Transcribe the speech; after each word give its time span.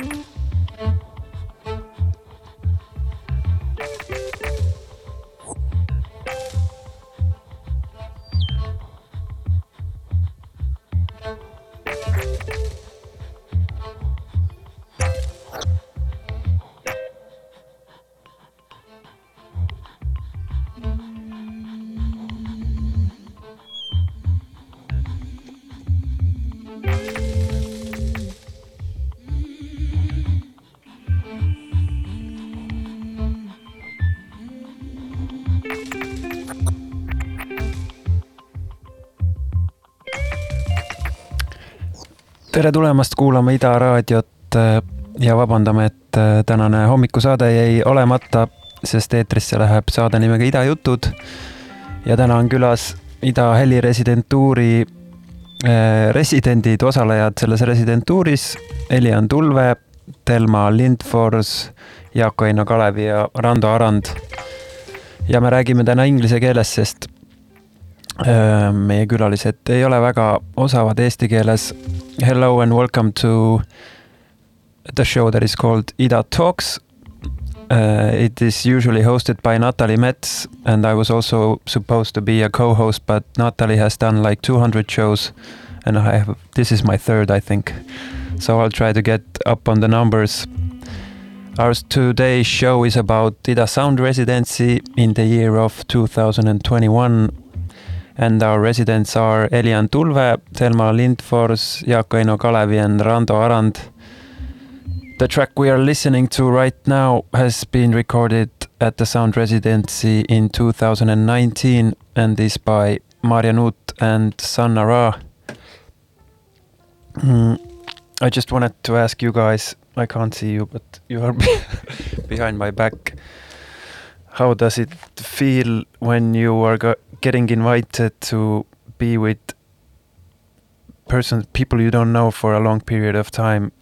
Bye. 0.00 0.49
Tere 42.60 42.72
tulemast 42.76 43.14
kuulama 43.16 43.54
Ida 43.56 43.70
raadiot 43.78 44.56
äh, 44.56 44.82
ja 45.18 45.36
vabandame, 45.36 45.86
et 45.86 46.16
äh, 46.16 46.42
tänane 46.46 46.82
hommikusaade 46.86 47.46
jäi 47.54 47.82
olemata, 47.88 48.42
sest 48.84 49.14
eetrisse 49.16 49.56
läheb 49.58 49.88
saade 49.88 50.18
nimega 50.20 50.44
Ida 50.44 50.64
jutud. 50.68 51.08
ja 52.04 52.16
täna 52.16 52.36
on 52.36 52.48
külas 52.52 52.96
Ida 53.22 53.54
heliresidentuuri 53.54 54.84
äh, 54.84 56.12
residendid, 56.12 56.82
osalejad 56.82 57.40
selles 57.40 57.60
residentuuris. 57.60 58.58
Elian 58.90 59.28
Tulve, 59.28 59.76
Telma 60.24 60.68
Lindfors, 60.76 61.70
Jaak-Aino 62.14 62.64
Kalevi 62.64 63.06
ja 63.06 63.28
Rando 63.34 63.68
Arand. 63.68 64.04
ja 65.28 65.40
me 65.40 65.50
räägime 65.50 65.84
täna 65.84 66.04
inglise 66.04 66.40
keeles, 66.40 66.74
sest 66.74 67.08
meie 68.26 69.06
külalised 69.06 69.70
ei 69.70 69.84
ole 69.84 70.00
väga 70.00 70.40
osavad 70.56 70.98
eesti 71.00 71.28
keeles. 71.28 71.70
Hello 72.20 72.60
and 72.60 72.72
welcome 72.72 73.12
to 73.12 73.60
the 74.94 75.04
show 75.04 75.30
that 75.30 75.42
is 75.42 75.56
called 75.56 75.92
Ida 75.98 76.22
Talks. 76.30 76.78
Uh, 77.70 78.10
it 78.12 78.42
is 78.42 78.66
usually 78.66 79.02
hosted 79.02 79.40
by 79.42 79.58
Natalie 79.58 79.96
Metz, 79.96 80.48
and 80.66 80.84
I 80.84 80.94
was 80.94 81.10
also 81.10 81.60
supposed 81.66 82.14
to 82.14 82.20
be 82.20 82.42
a 82.42 82.50
co-host, 82.50 83.06
but 83.06 83.24
Natalie 83.38 83.76
has 83.76 83.96
done 83.96 84.22
like 84.22 84.42
200 84.42 84.90
shows, 84.90 85.32
and 85.86 85.96
I 85.96 86.18
have 86.18 86.36
this 86.56 86.72
is 86.72 86.84
my 86.84 86.96
third, 86.96 87.30
I 87.30 87.40
think. 87.40 87.72
So 88.38 88.60
I'll 88.60 88.70
try 88.70 88.92
to 88.92 89.02
get 89.02 89.22
up 89.46 89.68
on 89.68 89.80
the 89.80 89.88
numbers. 89.88 90.46
Our 91.58 91.74
today's 91.74 92.46
show 92.46 92.84
is 92.84 92.96
about 92.96 93.36
Ida 93.48 93.66
Sound 93.66 94.00
residency 94.00 94.80
in 94.96 95.14
the 95.14 95.24
year 95.24 95.56
of 95.56 95.86
2021 95.88 97.30
and 98.20 98.42
our 98.42 98.60
residents 98.60 99.16
are 99.16 99.48
Elian 99.50 99.88
Tulve, 99.88 100.42
Telma 100.52 100.92
Lindfors, 100.92 101.82
Jaakko 101.86 102.20
Eino 102.20 102.36
Kalevi 102.36 102.76
and 102.76 103.00
Rando 103.00 103.34
Arand. 103.34 103.80
The 105.18 105.26
track 105.26 105.58
we 105.58 105.70
are 105.70 105.78
listening 105.78 106.28
to 106.28 106.44
right 106.50 106.76
now 106.86 107.24
has 107.32 107.64
been 107.64 107.92
recorded 107.92 108.50
at 108.78 108.98
the 108.98 109.06
Sound 109.06 109.38
Residency 109.38 110.20
in 110.28 110.50
2019 110.50 111.94
and 112.14 112.38
is 112.38 112.58
by 112.58 112.98
Marja 113.24 113.72
and 114.00 114.38
Sanna 114.38 114.84
Ra. 114.84 115.18
Mm, 117.14 117.58
I 118.20 118.28
just 118.28 118.52
wanted 118.52 118.74
to 118.84 118.96
ask 118.96 119.22
you 119.22 119.32
guys, 119.32 119.74
I 119.96 120.04
can't 120.04 120.34
see 120.34 120.50
you, 120.50 120.66
but 120.66 121.00
you 121.08 121.22
are 121.22 121.34
behind 122.28 122.58
my 122.58 122.70
back. 122.70 123.14
How 124.32 124.52
does 124.52 124.76
it 124.76 124.94
feel 125.16 125.84
when 126.00 126.34
you 126.34 126.54
are 126.60 126.76
getting 127.20 127.48
invited 127.50 128.20
to 128.20 128.64
be 128.98 129.18
with 129.18 129.38
person 131.08 131.44
people 131.52 131.80
you 131.80 131.90
don't 131.90 132.12
know 132.12 132.30
for 132.30 132.54
a 132.54 132.60
long 132.60 132.80
period 132.80 133.16
of 133.16 133.30
time 133.30 133.72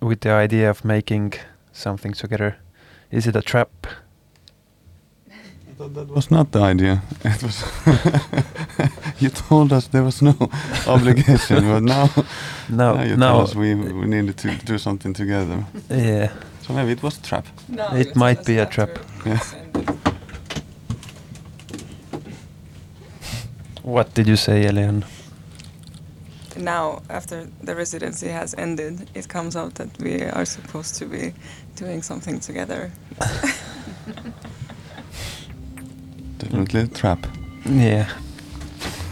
with 0.00 0.20
the 0.20 0.30
idea 0.30 0.70
of 0.70 0.84
making 0.84 1.34
something 1.72 2.12
together. 2.12 2.56
Is 3.10 3.26
it 3.26 3.36
a 3.36 3.42
trap? 3.42 3.70
That, 5.78 5.94
that 5.94 6.08
was 6.08 6.30
not 6.30 6.52
the 6.52 6.60
idea. 6.60 7.02
It 7.24 7.42
was 7.42 7.64
you 9.20 9.28
told 9.28 9.72
us 9.72 9.88
there 9.88 10.02
was 10.02 10.22
no 10.22 10.34
obligation, 10.86 11.68
but 11.68 11.82
now, 11.82 12.08
no, 12.70 12.94
now 12.94 13.02
you 13.02 13.16
no. 13.16 13.26
tell 13.26 13.40
us 13.42 13.54
we 13.54 13.74
we 13.74 14.06
needed 14.06 14.36
to 14.38 14.56
do 14.64 14.78
something 14.78 15.12
together. 15.12 15.66
Yeah. 15.90 16.32
So 16.62 16.72
maybe 16.72 16.92
it 16.92 17.02
was 17.02 17.18
a 17.18 17.22
trap. 17.22 17.46
No, 17.68 17.94
it 17.94 18.16
might 18.16 18.46
be 18.46 18.58
a 18.58 18.66
trap. 18.66 18.98
Yeah. 19.26 19.40
What 23.86 24.14
did 24.14 24.26
you 24.26 24.36
say, 24.36 24.66
Elian? 24.66 25.04
now 26.58 27.02
after 27.10 27.46
the 27.62 27.74
residency 27.74 28.28
has 28.28 28.54
ended 28.54 29.10
it 29.14 29.28
comes 29.28 29.54
out 29.56 29.74
that 29.74 29.90
we 30.00 30.22
are 30.22 30.46
supposed 30.46 30.94
to 30.94 31.04
be 31.04 31.34
doing 31.74 32.00
something 32.00 32.40
together 32.40 32.90
Definitely 36.38 36.80
a 36.80 36.86
trap. 36.86 37.26
Yeah. 37.64 38.08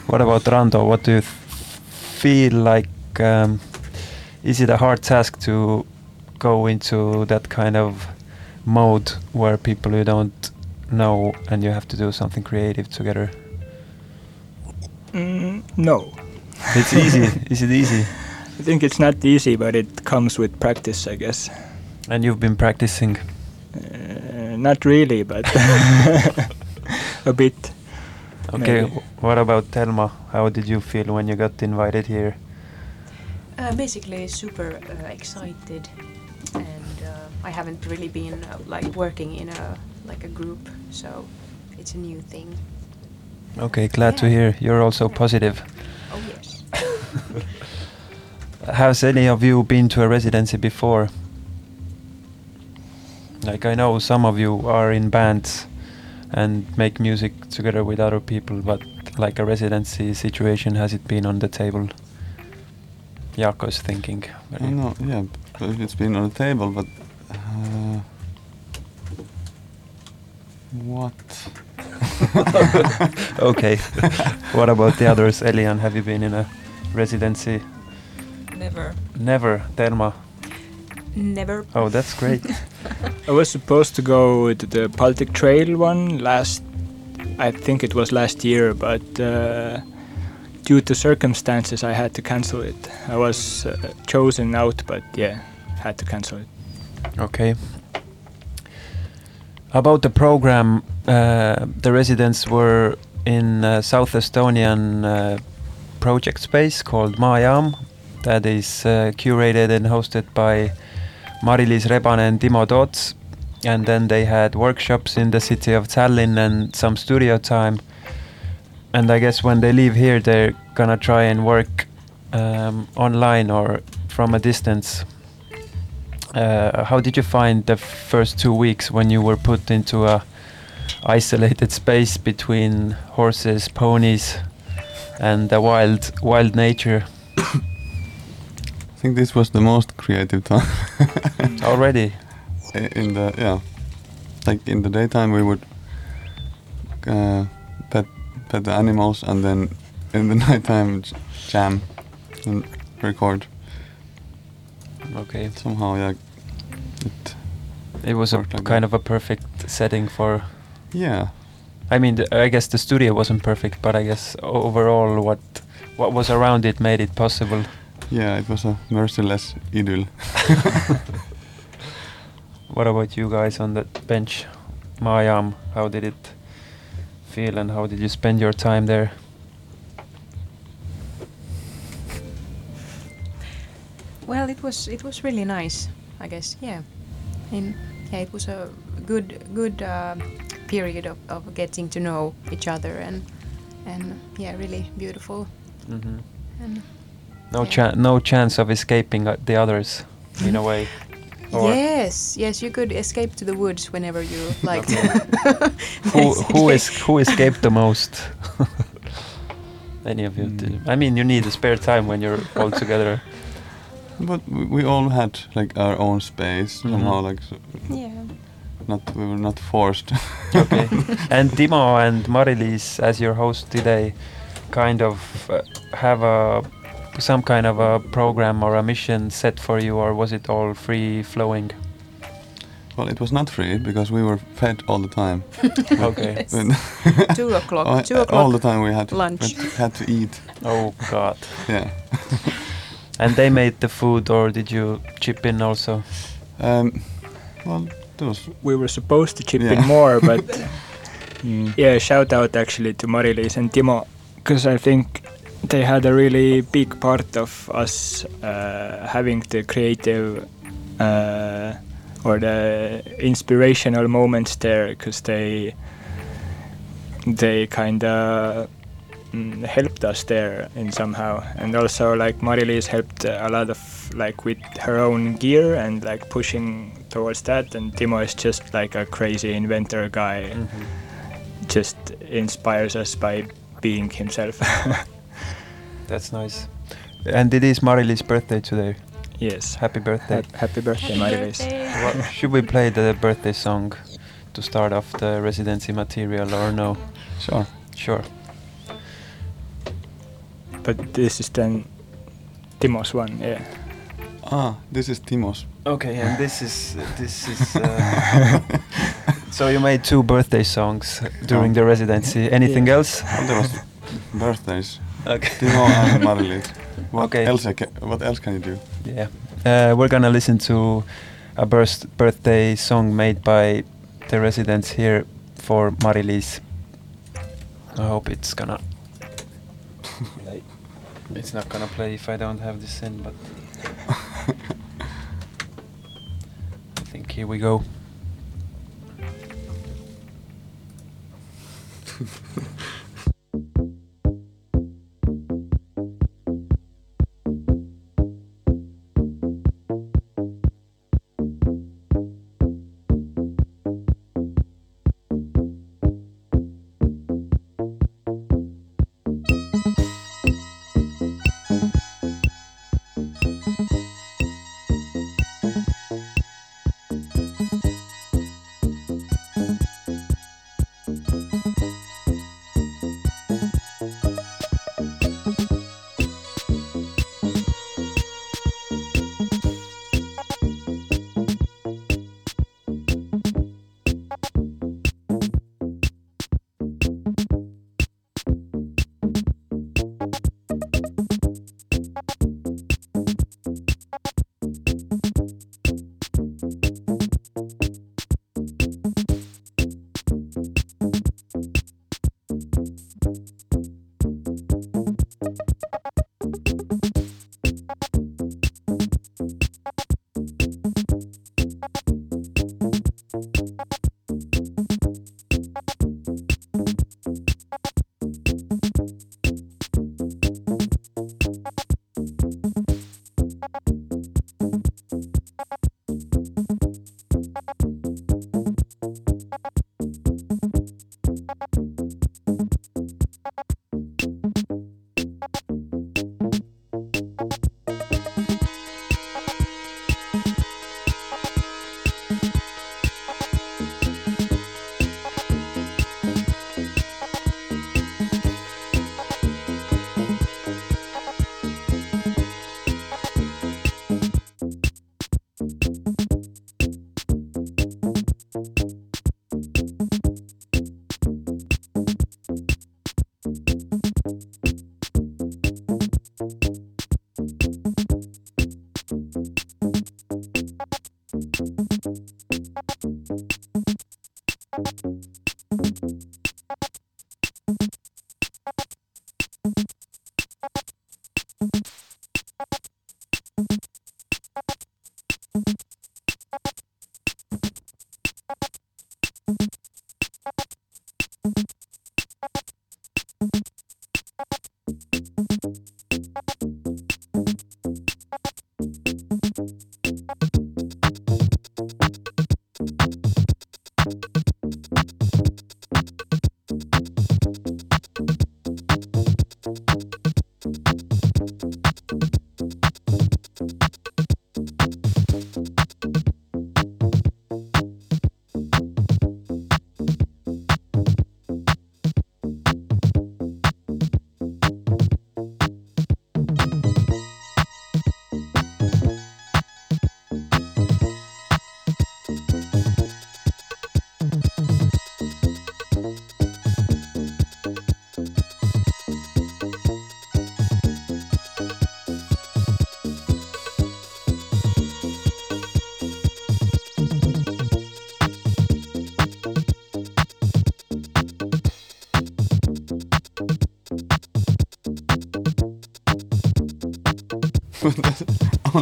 What 0.07 0.21
about 0.21 0.43
Rando? 0.45 0.87
What 0.87 1.03
do 1.03 1.13
you 1.13 1.21
feel 1.21 2.53
like? 2.53 2.89
Um, 3.19 3.61
is 4.43 4.61
it 4.61 4.71
a 4.71 4.77
hard 4.77 5.03
task 5.03 5.41
to 5.41 5.87
go 6.39 6.67
into 6.67 7.25
that 7.27 7.49
kind 7.49 7.77
of 7.77 8.07
mode 8.67 9.11
where 9.33 9.57
people 9.57 9.95
you 9.95 10.05
don't 10.05 10.51
know 10.93 11.33
and 11.49 11.65
you 11.65 11.71
have 11.71 11.89
to 11.89 11.97
do 11.97 12.13
something 12.13 12.43
creative 12.43 12.89
together? 12.89 13.31
Mm, 15.15 15.63
no. 15.77 16.13
It's 16.77 16.93
easy. 16.93 17.29
Is 17.51 17.63
it 17.63 17.71
easy? 17.71 18.01
I 18.59 18.63
think 18.63 18.83
it's 18.83 18.99
not 18.99 19.25
easy, 19.25 19.57
but 19.57 19.75
it 19.75 20.05
comes 20.05 20.39
with 20.39 20.59
practice, 20.61 21.07
I 21.07 21.17
guess. 21.17 21.51
And 22.09 22.25
you've 22.25 22.41
been 22.41 22.57
practicing? 22.57 23.17
Uh, 23.75 24.57
not 24.57 24.85
really, 24.85 25.23
but 25.23 25.45
a 27.27 27.33
bit. 27.33 27.73
Okay, 28.53 28.83
maybe. 28.83 29.01
what 29.21 29.39
about 29.39 29.65
Telma? 29.71 30.11
How 30.31 30.49
did 30.49 30.69
you 30.69 30.81
feel 30.81 31.15
when 31.15 31.27
you 31.29 31.35
got 31.35 31.63
invited 31.63 32.07
here? 32.07 32.37
Uh, 33.59 33.75
basically, 33.75 34.29
super 34.29 34.79
uh, 34.89 35.07
excited, 35.07 35.89
and 36.55 36.99
uh, 37.05 37.29
I 37.43 37.51
haven't 37.51 37.87
really 37.87 38.09
been 38.09 38.45
uh, 38.45 38.59
like 38.67 38.87
working 38.95 39.35
in 39.35 39.49
a 39.49 39.79
like 40.07 40.25
a 40.25 40.29
group, 40.29 40.69
so 40.91 41.25
it's 41.79 41.95
a 41.95 41.99
new 41.99 42.21
thing. 42.21 42.55
Okay, 43.59 43.89
glad 43.89 44.17
to 44.19 44.29
hear. 44.29 44.57
You're 44.61 44.83
also 44.83 45.09
positive. 45.09 45.63
Oh 46.13 46.21
yes. 46.29 46.65
Has 48.75 49.05
any 49.05 49.29
of 49.29 49.45
you 49.45 49.63
been 49.63 49.89
to 49.91 50.03
a 50.03 50.09
residency 50.09 50.57
before? 50.57 51.09
Like 53.45 53.65
I 53.65 53.75
know 53.75 53.99
some 54.01 54.25
of 54.25 54.39
you 54.39 54.67
are 54.67 54.91
in 54.91 55.11
bands 55.11 55.67
and 56.33 56.67
make 56.77 56.99
music 56.99 57.49
together 57.51 57.85
with 57.85 58.01
other 58.01 58.19
people, 58.19 58.61
but 58.61 58.83
like 59.19 59.39
a 59.39 59.45
residency 59.45 60.15
situation, 60.15 60.75
has 60.75 60.93
it 60.93 61.07
been 61.07 61.25
on 61.25 61.39
the 61.39 61.49
table? 61.49 61.89
Jaakko's 63.37 63.81
thinking. 63.81 64.25
I 64.61 64.71
know, 64.71 64.95
yeah, 65.01 65.23
it's 65.61 65.95
been 65.95 66.17
on 66.17 66.29
the 66.29 66.35
table, 66.35 66.71
but 66.71 66.87
uh, 67.31 68.01
what? 70.83 71.49
okay. 73.39 73.77
what 74.53 74.69
about 74.69 74.99
the 74.99 75.07
others? 75.07 75.43
Elian, 75.43 75.79
have 75.79 75.97
you 75.97 76.03
been 76.03 76.23
in 76.23 76.35
a 76.35 76.47
residency? 76.95 77.61
never 78.57 78.95
Never. 79.19 79.63
Telma. 79.77 80.13
Never. 81.17 81.65
Oh, 81.75 81.89
that's 81.89 82.15
great. 82.15 82.45
I 83.29 83.31
was 83.31 83.49
supposed 83.49 83.95
to 83.97 84.03
go 84.03 84.53
to 84.53 84.67
the 84.67 84.89
Baltic 84.89 85.33
Trail 85.33 85.77
one 85.79 86.19
last, 86.19 86.63
I 87.39 87.53
think 87.53 87.85
it 87.85 87.95
was 87.95 88.11
last 88.11 88.45
year, 88.45 88.75
but 88.75 89.21
uh, 89.21 89.81
due 90.65 90.81
to 90.81 90.95
circumstances, 90.95 91.85
I 91.85 91.93
had 91.93 92.15
to 92.15 92.23
cancel 92.23 92.63
it. 92.63 92.91
I 93.09 93.17
was 93.17 93.67
uh, 93.67 93.77
chosen 94.07 94.55
out, 94.55 94.83
but 94.87 95.03
yeah, 95.15 95.39
had 95.79 95.99
to 95.99 96.05
cancel 96.05 96.39
it. 96.39 96.49
Okay. 97.19 97.55
About 99.75 100.03
the 100.03 100.11
program, 100.11 100.85
uh, 101.09 101.67
the 101.83 101.93
residents 101.93 102.47
were 102.47 102.97
in 103.27 103.65
uh, 103.65 103.83
South 103.83 104.13
Estonian 104.13 105.05
uh, 105.05 105.39
project 105.99 106.39
space 106.41 106.81
called 106.81 107.17
Maajaam, 107.17 107.75
that 108.23 108.47
is 108.47 108.87
uh, 108.87 109.11
curated 109.17 109.71
and 109.71 109.87
hosted 109.87 110.33
by 110.33 110.71
Mari-Liis 111.43 111.91
and 111.91 112.41
Timo 112.41 112.69
Toots. 112.69 113.17
And 113.65 113.85
then 113.85 114.07
they 114.07 114.25
had 114.25 114.55
workshops 114.55 115.17
in 115.17 115.33
the 115.33 115.41
city 115.41 115.73
of 115.73 115.89
Tallinn 115.89 116.39
and 116.39 116.77
some 116.77 116.97
studio 116.97 117.37
time. 117.37 117.81
And 118.93 119.11
I 119.11 119.19
guess 119.19 119.43
when 119.43 119.61
they 119.61 119.73
leave 119.73 119.97
here, 119.97 120.21
they're 120.21 120.55
gonna 120.77 120.97
try 120.97 121.25
and 121.25 121.45
work 121.45 121.89
um, 122.33 122.87
online 122.95 123.51
or 123.51 123.81
from 124.07 124.35
a 124.35 124.39
distance. 124.39 125.05
Uh, 126.35 126.85
how 126.85 127.01
did 127.01 127.17
you 127.17 127.23
find 127.23 127.65
the 127.67 127.77
first 127.77 128.39
two 128.39 128.53
weeks 128.53 128.91
when 128.91 129.09
you 129.09 129.23
were 129.23 129.37
put 129.37 129.71
into 129.71 130.05
a 130.05 130.25
isolated 131.07 131.71
space 131.71 132.17
between 132.17 132.91
horses, 133.13 133.69
ponies, 133.69 134.39
and 135.21 135.49
the 135.49 135.61
wild 135.61 136.13
wild 136.23 136.57
nature 136.57 137.05
I 137.39 138.97
think 138.97 139.17
this 139.17 139.35
was 139.35 139.51
the 139.51 139.61
most 139.61 139.97
creative 139.97 140.45
time. 140.45 140.67
already? 141.63 142.13
In 142.75 143.15
the 143.15 143.33
yeah, 143.39 143.61
like 144.47 144.67
in 144.67 144.83
the 144.83 144.91
daytime 144.91 145.31
we 145.31 145.43
would 145.43 145.61
uh, 147.07 147.45
pet 147.91 148.07
pet 148.49 148.65
the 148.65 148.73
animals, 148.73 149.23
and 149.23 149.45
then 149.45 149.69
in 150.13 150.29
the 150.29 150.35
nighttime 150.47 151.03
jam 151.49 151.83
and 152.47 152.65
record. 153.03 153.47
Okay, 155.17 155.51
Somehow, 155.55 155.95
yeah, 155.97 156.13
it 157.05 157.35
it 158.05 158.15
was 158.15 158.33
a 158.33 158.39
like 158.39 158.51
kind 158.65 158.83
that. 158.83 158.85
of 158.85 158.95
a 158.95 158.99
perfect 158.99 159.71
setting 159.71 160.09
for. 160.09 160.43
yeah. 160.93 161.29
I 161.91 161.99
mean, 161.99 162.15
the, 162.17 162.25
I 162.35 162.49
guess 162.49 162.67
the 162.69 162.79
studio 162.79 163.13
wasn't 163.13 163.43
perfect, 163.43 163.83
but 163.83 163.95
I 163.95 164.05
guess 164.05 164.37
overall, 164.43 165.21
what 165.23 165.39
what 165.97 166.13
was 166.15 166.31
around 166.31 166.65
it 166.65 166.81
made 166.81 167.01
it 167.01 167.15
possible. 167.15 167.63
Yeah, 168.11 168.39
it 168.39 168.49
was 168.49 168.65
a 168.65 168.77
merciless 168.91 169.55
idyll. 169.75 170.07
What 172.75 172.87
about 172.87 173.17
you 173.17 173.31
guys 173.31 173.61
on 173.61 173.75
the 173.75 173.85
bench? 174.07 174.47
Maajaam, 175.01 175.55
how 175.75 175.89
did 175.89 176.05
it 176.05 176.33
feel 177.31 177.59
and 177.59 177.71
how 177.71 177.87
did 177.87 177.99
you 178.01 178.09
spend 178.09 178.41
your 178.41 178.53
time 178.53 178.87
there? 178.87 179.13
Well, 184.27 184.49
it 184.49 184.54
was 184.65 184.89
it 184.89 185.05
was 185.05 185.23
really 185.25 185.45
nice, 185.45 185.89
I 186.21 186.27
guess. 186.29 186.57
Yeah, 186.63 186.83
and 187.53 187.75
yeah, 188.13 188.21
it 188.23 188.33
was 188.33 188.49
a 188.49 188.69
good 189.07 189.39
good 189.55 189.83
uh, 189.83 190.15
period 190.67 191.07
of, 191.07 191.17
of 191.29 191.55
getting 191.55 191.89
to 191.91 192.01
know 192.01 192.35
each 192.51 192.67
other 192.69 192.99
and 193.07 193.23
and 193.87 194.19
yeah, 194.39 194.57
really 194.59 194.91
beautiful. 194.99 195.47
Mm-hmm. 195.89 196.19
And 196.65 196.83
No, 197.53 197.63
Yeah. 197.63 197.71
chan 197.71 198.03
no 198.03 198.19
chance 198.21 198.63
of 198.63 198.71
escaping 198.71 199.29
uh, 199.29 199.37
the 199.47 199.57
others, 199.63 200.05
in 200.49 200.57
a 200.57 200.63
way. 200.63 200.89
Or 201.53 201.69
yes, 201.75 202.37
yes, 202.37 202.63
you 202.63 202.71
could 202.71 202.91
escape 202.93 203.37
to 203.37 203.45
the 203.45 203.55
woods 203.55 203.93
whenever 203.93 204.23
you 204.23 204.41
liked. 204.63 204.91
who 206.13 206.33
who 206.53 206.71
who 207.07 207.19
escaped 207.19 207.61
the 207.63 207.71
most? 207.71 208.11
Any 210.07 210.25
of 210.27 210.37
you? 210.37 210.45
Mm. 210.47 210.89
I 210.89 210.97
mean, 210.97 211.17
you 211.17 211.25
need 211.25 211.47
a 211.47 211.51
spare 211.51 211.77
time 211.77 212.07
when 212.07 212.21
you're 212.23 212.41
all 212.57 212.71
together. 212.71 213.21
But 214.21 214.41
we, 214.49 214.65
we 214.65 214.85
all 214.85 215.09
had 215.11 215.39
like 215.55 215.77
our 215.77 215.99
own 215.99 216.21
space 216.21 216.81
somehow. 216.83 217.21
Mhm. 217.21 217.23
Like 217.25 217.43
so 217.43 217.57
Yeah. 217.91 218.11
not 218.89 219.01
we 219.17 219.27
were 219.27 219.39
not 219.39 219.59
forced. 219.59 220.13
okay. 220.55 220.89
And 221.31 221.51
Timo 221.51 221.99
and 222.07 222.29
Mari-Liis, 222.29 223.01
as 223.01 223.21
your 223.21 223.35
host 223.35 223.71
today, 223.71 224.13
kind 224.71 225.03
of 225.03 225.51
uh, 225.51 225.61
have 225.97 226.23
a 226.23 226.63
some 227.21 227.43
kind 227.43 227.67
of 227.67 227.79
a 227.79 228.01
program 228.11 228.63
or 228.65 228.75
a 228.77 228.83
mission 228.83 229.31
set 229.31 229.61
for 229.61 229.79
you, 229.79 229.97
or 229.97 230.15
was 230.15 230.33
it 230.33 230.49
all 230.51 230.75
free 230.75 231.23
flowing? 231.23 231.71
well, 232.97 233.09
it 233.11 233.21
was 233.21 233.33
not 233.33 233.51
free 233.51 233.77
because 233.79 234.13
we 234.13 234.23
were 234.23 234.39
fed 234.55 234.83
all 234.89 235.01
the 235.01 235.09
time. 235.09 235.43
Okay. 236.01 236.35
Yes. 236.37 236.53
When- 236.55 236.77
Two 237.35 237.55
o'clock. 237.55 237.87
all- 237.87 238.03
Two 238.03 238.25
All 238.31 238.51
the 238.53 238.59
time 238.61 238.83
we 238.83 238.95
had 238.95 239.11
lunch. 239.13 239.55
had, 239.57 239.73
had 239.73 239.95
to 239.95 240.05
eat. 240.11 240.41
Oh 240.65 240.93
God. 241.11 241.37
Yeah. 241.69 241.91
And 243.19 243.37
they 243.37 243.51
made 243.51 243.79
the 243.81 243.89
food, 243.89 244.31
or 244.31 244.51
did 244.51 244.71
you 244.71 245.01
chip 245.21 245.47
in 245.47 245.63
also? 245.63 246.03
Um, 246.61 247.01
well, 247.65 247.87
there 248.17 248.29
was 248.29 248.49
We 248.63 248.77
were 248.77 248.89
supposed 248.89 249.37
to 249.37 249.43
chip 249.45 249.63
Yeah. 249.63 249.73
in 249.73 249.87
more, 249.87 250.21
but 250.21 250.45
yeah, 251.77 251.99
shout 251.99 252.33
out 252.33 252.57
actually 252.57 252.95
to 252.95 253.07
Marilis 253.07 253.57
and 253.57 253.71
Timo, 253.73 254.07
because 254.37 254.67
I 254.67 254.79
think 254.79 255.23
they 255.69 255.85
had 255.85 256.05
a 256.07 256.13
really 256.13 256.61
big 256.63 256.99
part 257.01 257.37
of 257.37 257.71
us 257.73 258.25
uh, 258.43 259.07
having 259.09 259.41
the 259.49 259.63
creative 259.63 260.47
uh, 261.01 261.73
or 262.25 262.39
the 262.41 263.03
inspirational 263.19 264.09
moments 264.09 264.57
there, 264.57 264.89
because 264.89 265.21
they 265.23 265.75
they 267.27 267.67
kind 267.69 268.05
of 268.05 268.69
mm, 269.35 269.65
helped 269.67 270.05
us 270.05 270.25
there 270.25 270.69
in 270.77 270.93
somehow, 270.93 271.43
and 271.57 271.75
also 271.75 272.15
like 272.15 272.43
Mari-Liis 272.43 272.87
helped 272.87 273.25
a 273.25 273.49
lot 273.51 273.71
of 273.71 273.79
like 274.15 274.45
with 274.45 274.59
her 274.81 274.99
own 274.99 275.35
gear 275.37 275.75
and 275.75 276.05
like 276.05 276.29
pushing 276.31 276.93
towards 277.11 277.43
that, 277.43 277.75
and 277.75 277.93
Timo 277.97 278.23
is 278.25 278.35
just 278.35 278.73
like 278.75 278.95
a 278.95 279.05
crazy 279.07 279.53
inventor 279.53 280.09
guy, 280.09 280.55
just 281.69 281.97
inspires 282.31 282.97
us 282.97 283.15
by 283.15 283.45
being 283.81 284.11
himself. 284.11 284.59
That's 286.07 286.33
nice. 286.33 286.69
And 287.27 287.53
it 287.55 287.65
is 287.65 287.83
Mari-Liis' 287.83 288.27
birthday 288.27 288.61
today. 288.61 288.97
yes. 289.39 289.75
Happy 289.77 290.01
birthday. 290.01 290.37
Hap- 290.37 290.53
happy 290.55 290.81
birthday, 290.81 291.15
Happy 291.17 291.37
Mari-Liis. 291.37 291.61
Well, 292.03 292.23
should 292.33 292.53
we 292.53 292.63
play 292.63 292.91
the 292.91 293.17
birthday 293.21 293.53
song 293.53 293.93
to 294.53 294.63
start 294.63 294.93
off 294.93 295.11
the 295.19 295.41
residency 295.43 295.93
material 295.93 296.55
or 296.55 296.73
no? 296.73 296.97
sure. 297.41 297.67
Sure. 297.97 298.23
But 300.85 301.15
this 301.15 301.41
is 301.41 301.49
then 301.49 301.85
Timo's 302.81 303.15
one, 303.15 303.39
yeah. 303.41 303.61
Ah, 304.53 304.77
this 304.93 305.09
is 305.09 305.21
Timos. 305.21 305.65
Okay, 305.87 306.17
and 306.21 306.37
this 306.39 306.61
is 306.63 306.97
this 307.19 307.49
is. 307.49 307.77
Uh, 307.77 308.61
so 309.51 309.69
you 309.69 309.81
made 309.81 310.05
two 310.05 310.23
birthday 310.23 310.63
songs 310.63 311.21
during 311.47 311.73
the 311.75 311.83
residency. 311.85 312.51
Anything 312.53 312.87
Yeah. 312.87 312.97
else? 312.97 313.23
Well, 313.23 313.47
there 313.47 313.61
was 313.61 313.71
birthdays. 314.35 315.01
Okay. 315.27 315.49
Timo 315.61 315.89
and 315.89 316.23
Mari-Liis. 316.25 316.67
What 317.11 317.25
Okay. 317.25 317.47
else? 317.47 317.67
I 317.67 317.73
ca- 317.73 317.91
what 318.07 318.23
else 318.23 318.39
can 318.41 318.53
you 318.53 318.61
do? 318.61 318.79
Yeah. 319.05 319.29
Uh, 319.65 319.95
we're 319.97 320.09
gonna 320.09 320.31
listen 320.31 320.59
to 320.59 321.03
a 321.57 321.65
burst 321.67 322.07
birthday 322.19 322.77
song 322.77 323.17
made 323.17 323.41
by 323.43 323.85
the 324.29 324.41
residents 324.41 324.91
here 324.91 325.25
for 325.57 325.93
Mari-Liis. 326.03 326.61
I 327.99 328.03
hope 328.09 328.29
it's 328.33 328.55
gonna. 328.55 328.79
It's 331.37 331.53
not 331.53 331.69
gonna 331.69 331.89
play 331.89 332.15
if 332.15 332.29
I 332.29 332.37
don't 332.37 332.59
have 332.59 332.81
this 332.81 333.03
in, 333.03 333.23
but. 333.23 333.35
I 336.97 337.01
think 337.01 337.31
here 337.33 337.47
we 337.47 337.59
go. 337.59 337.83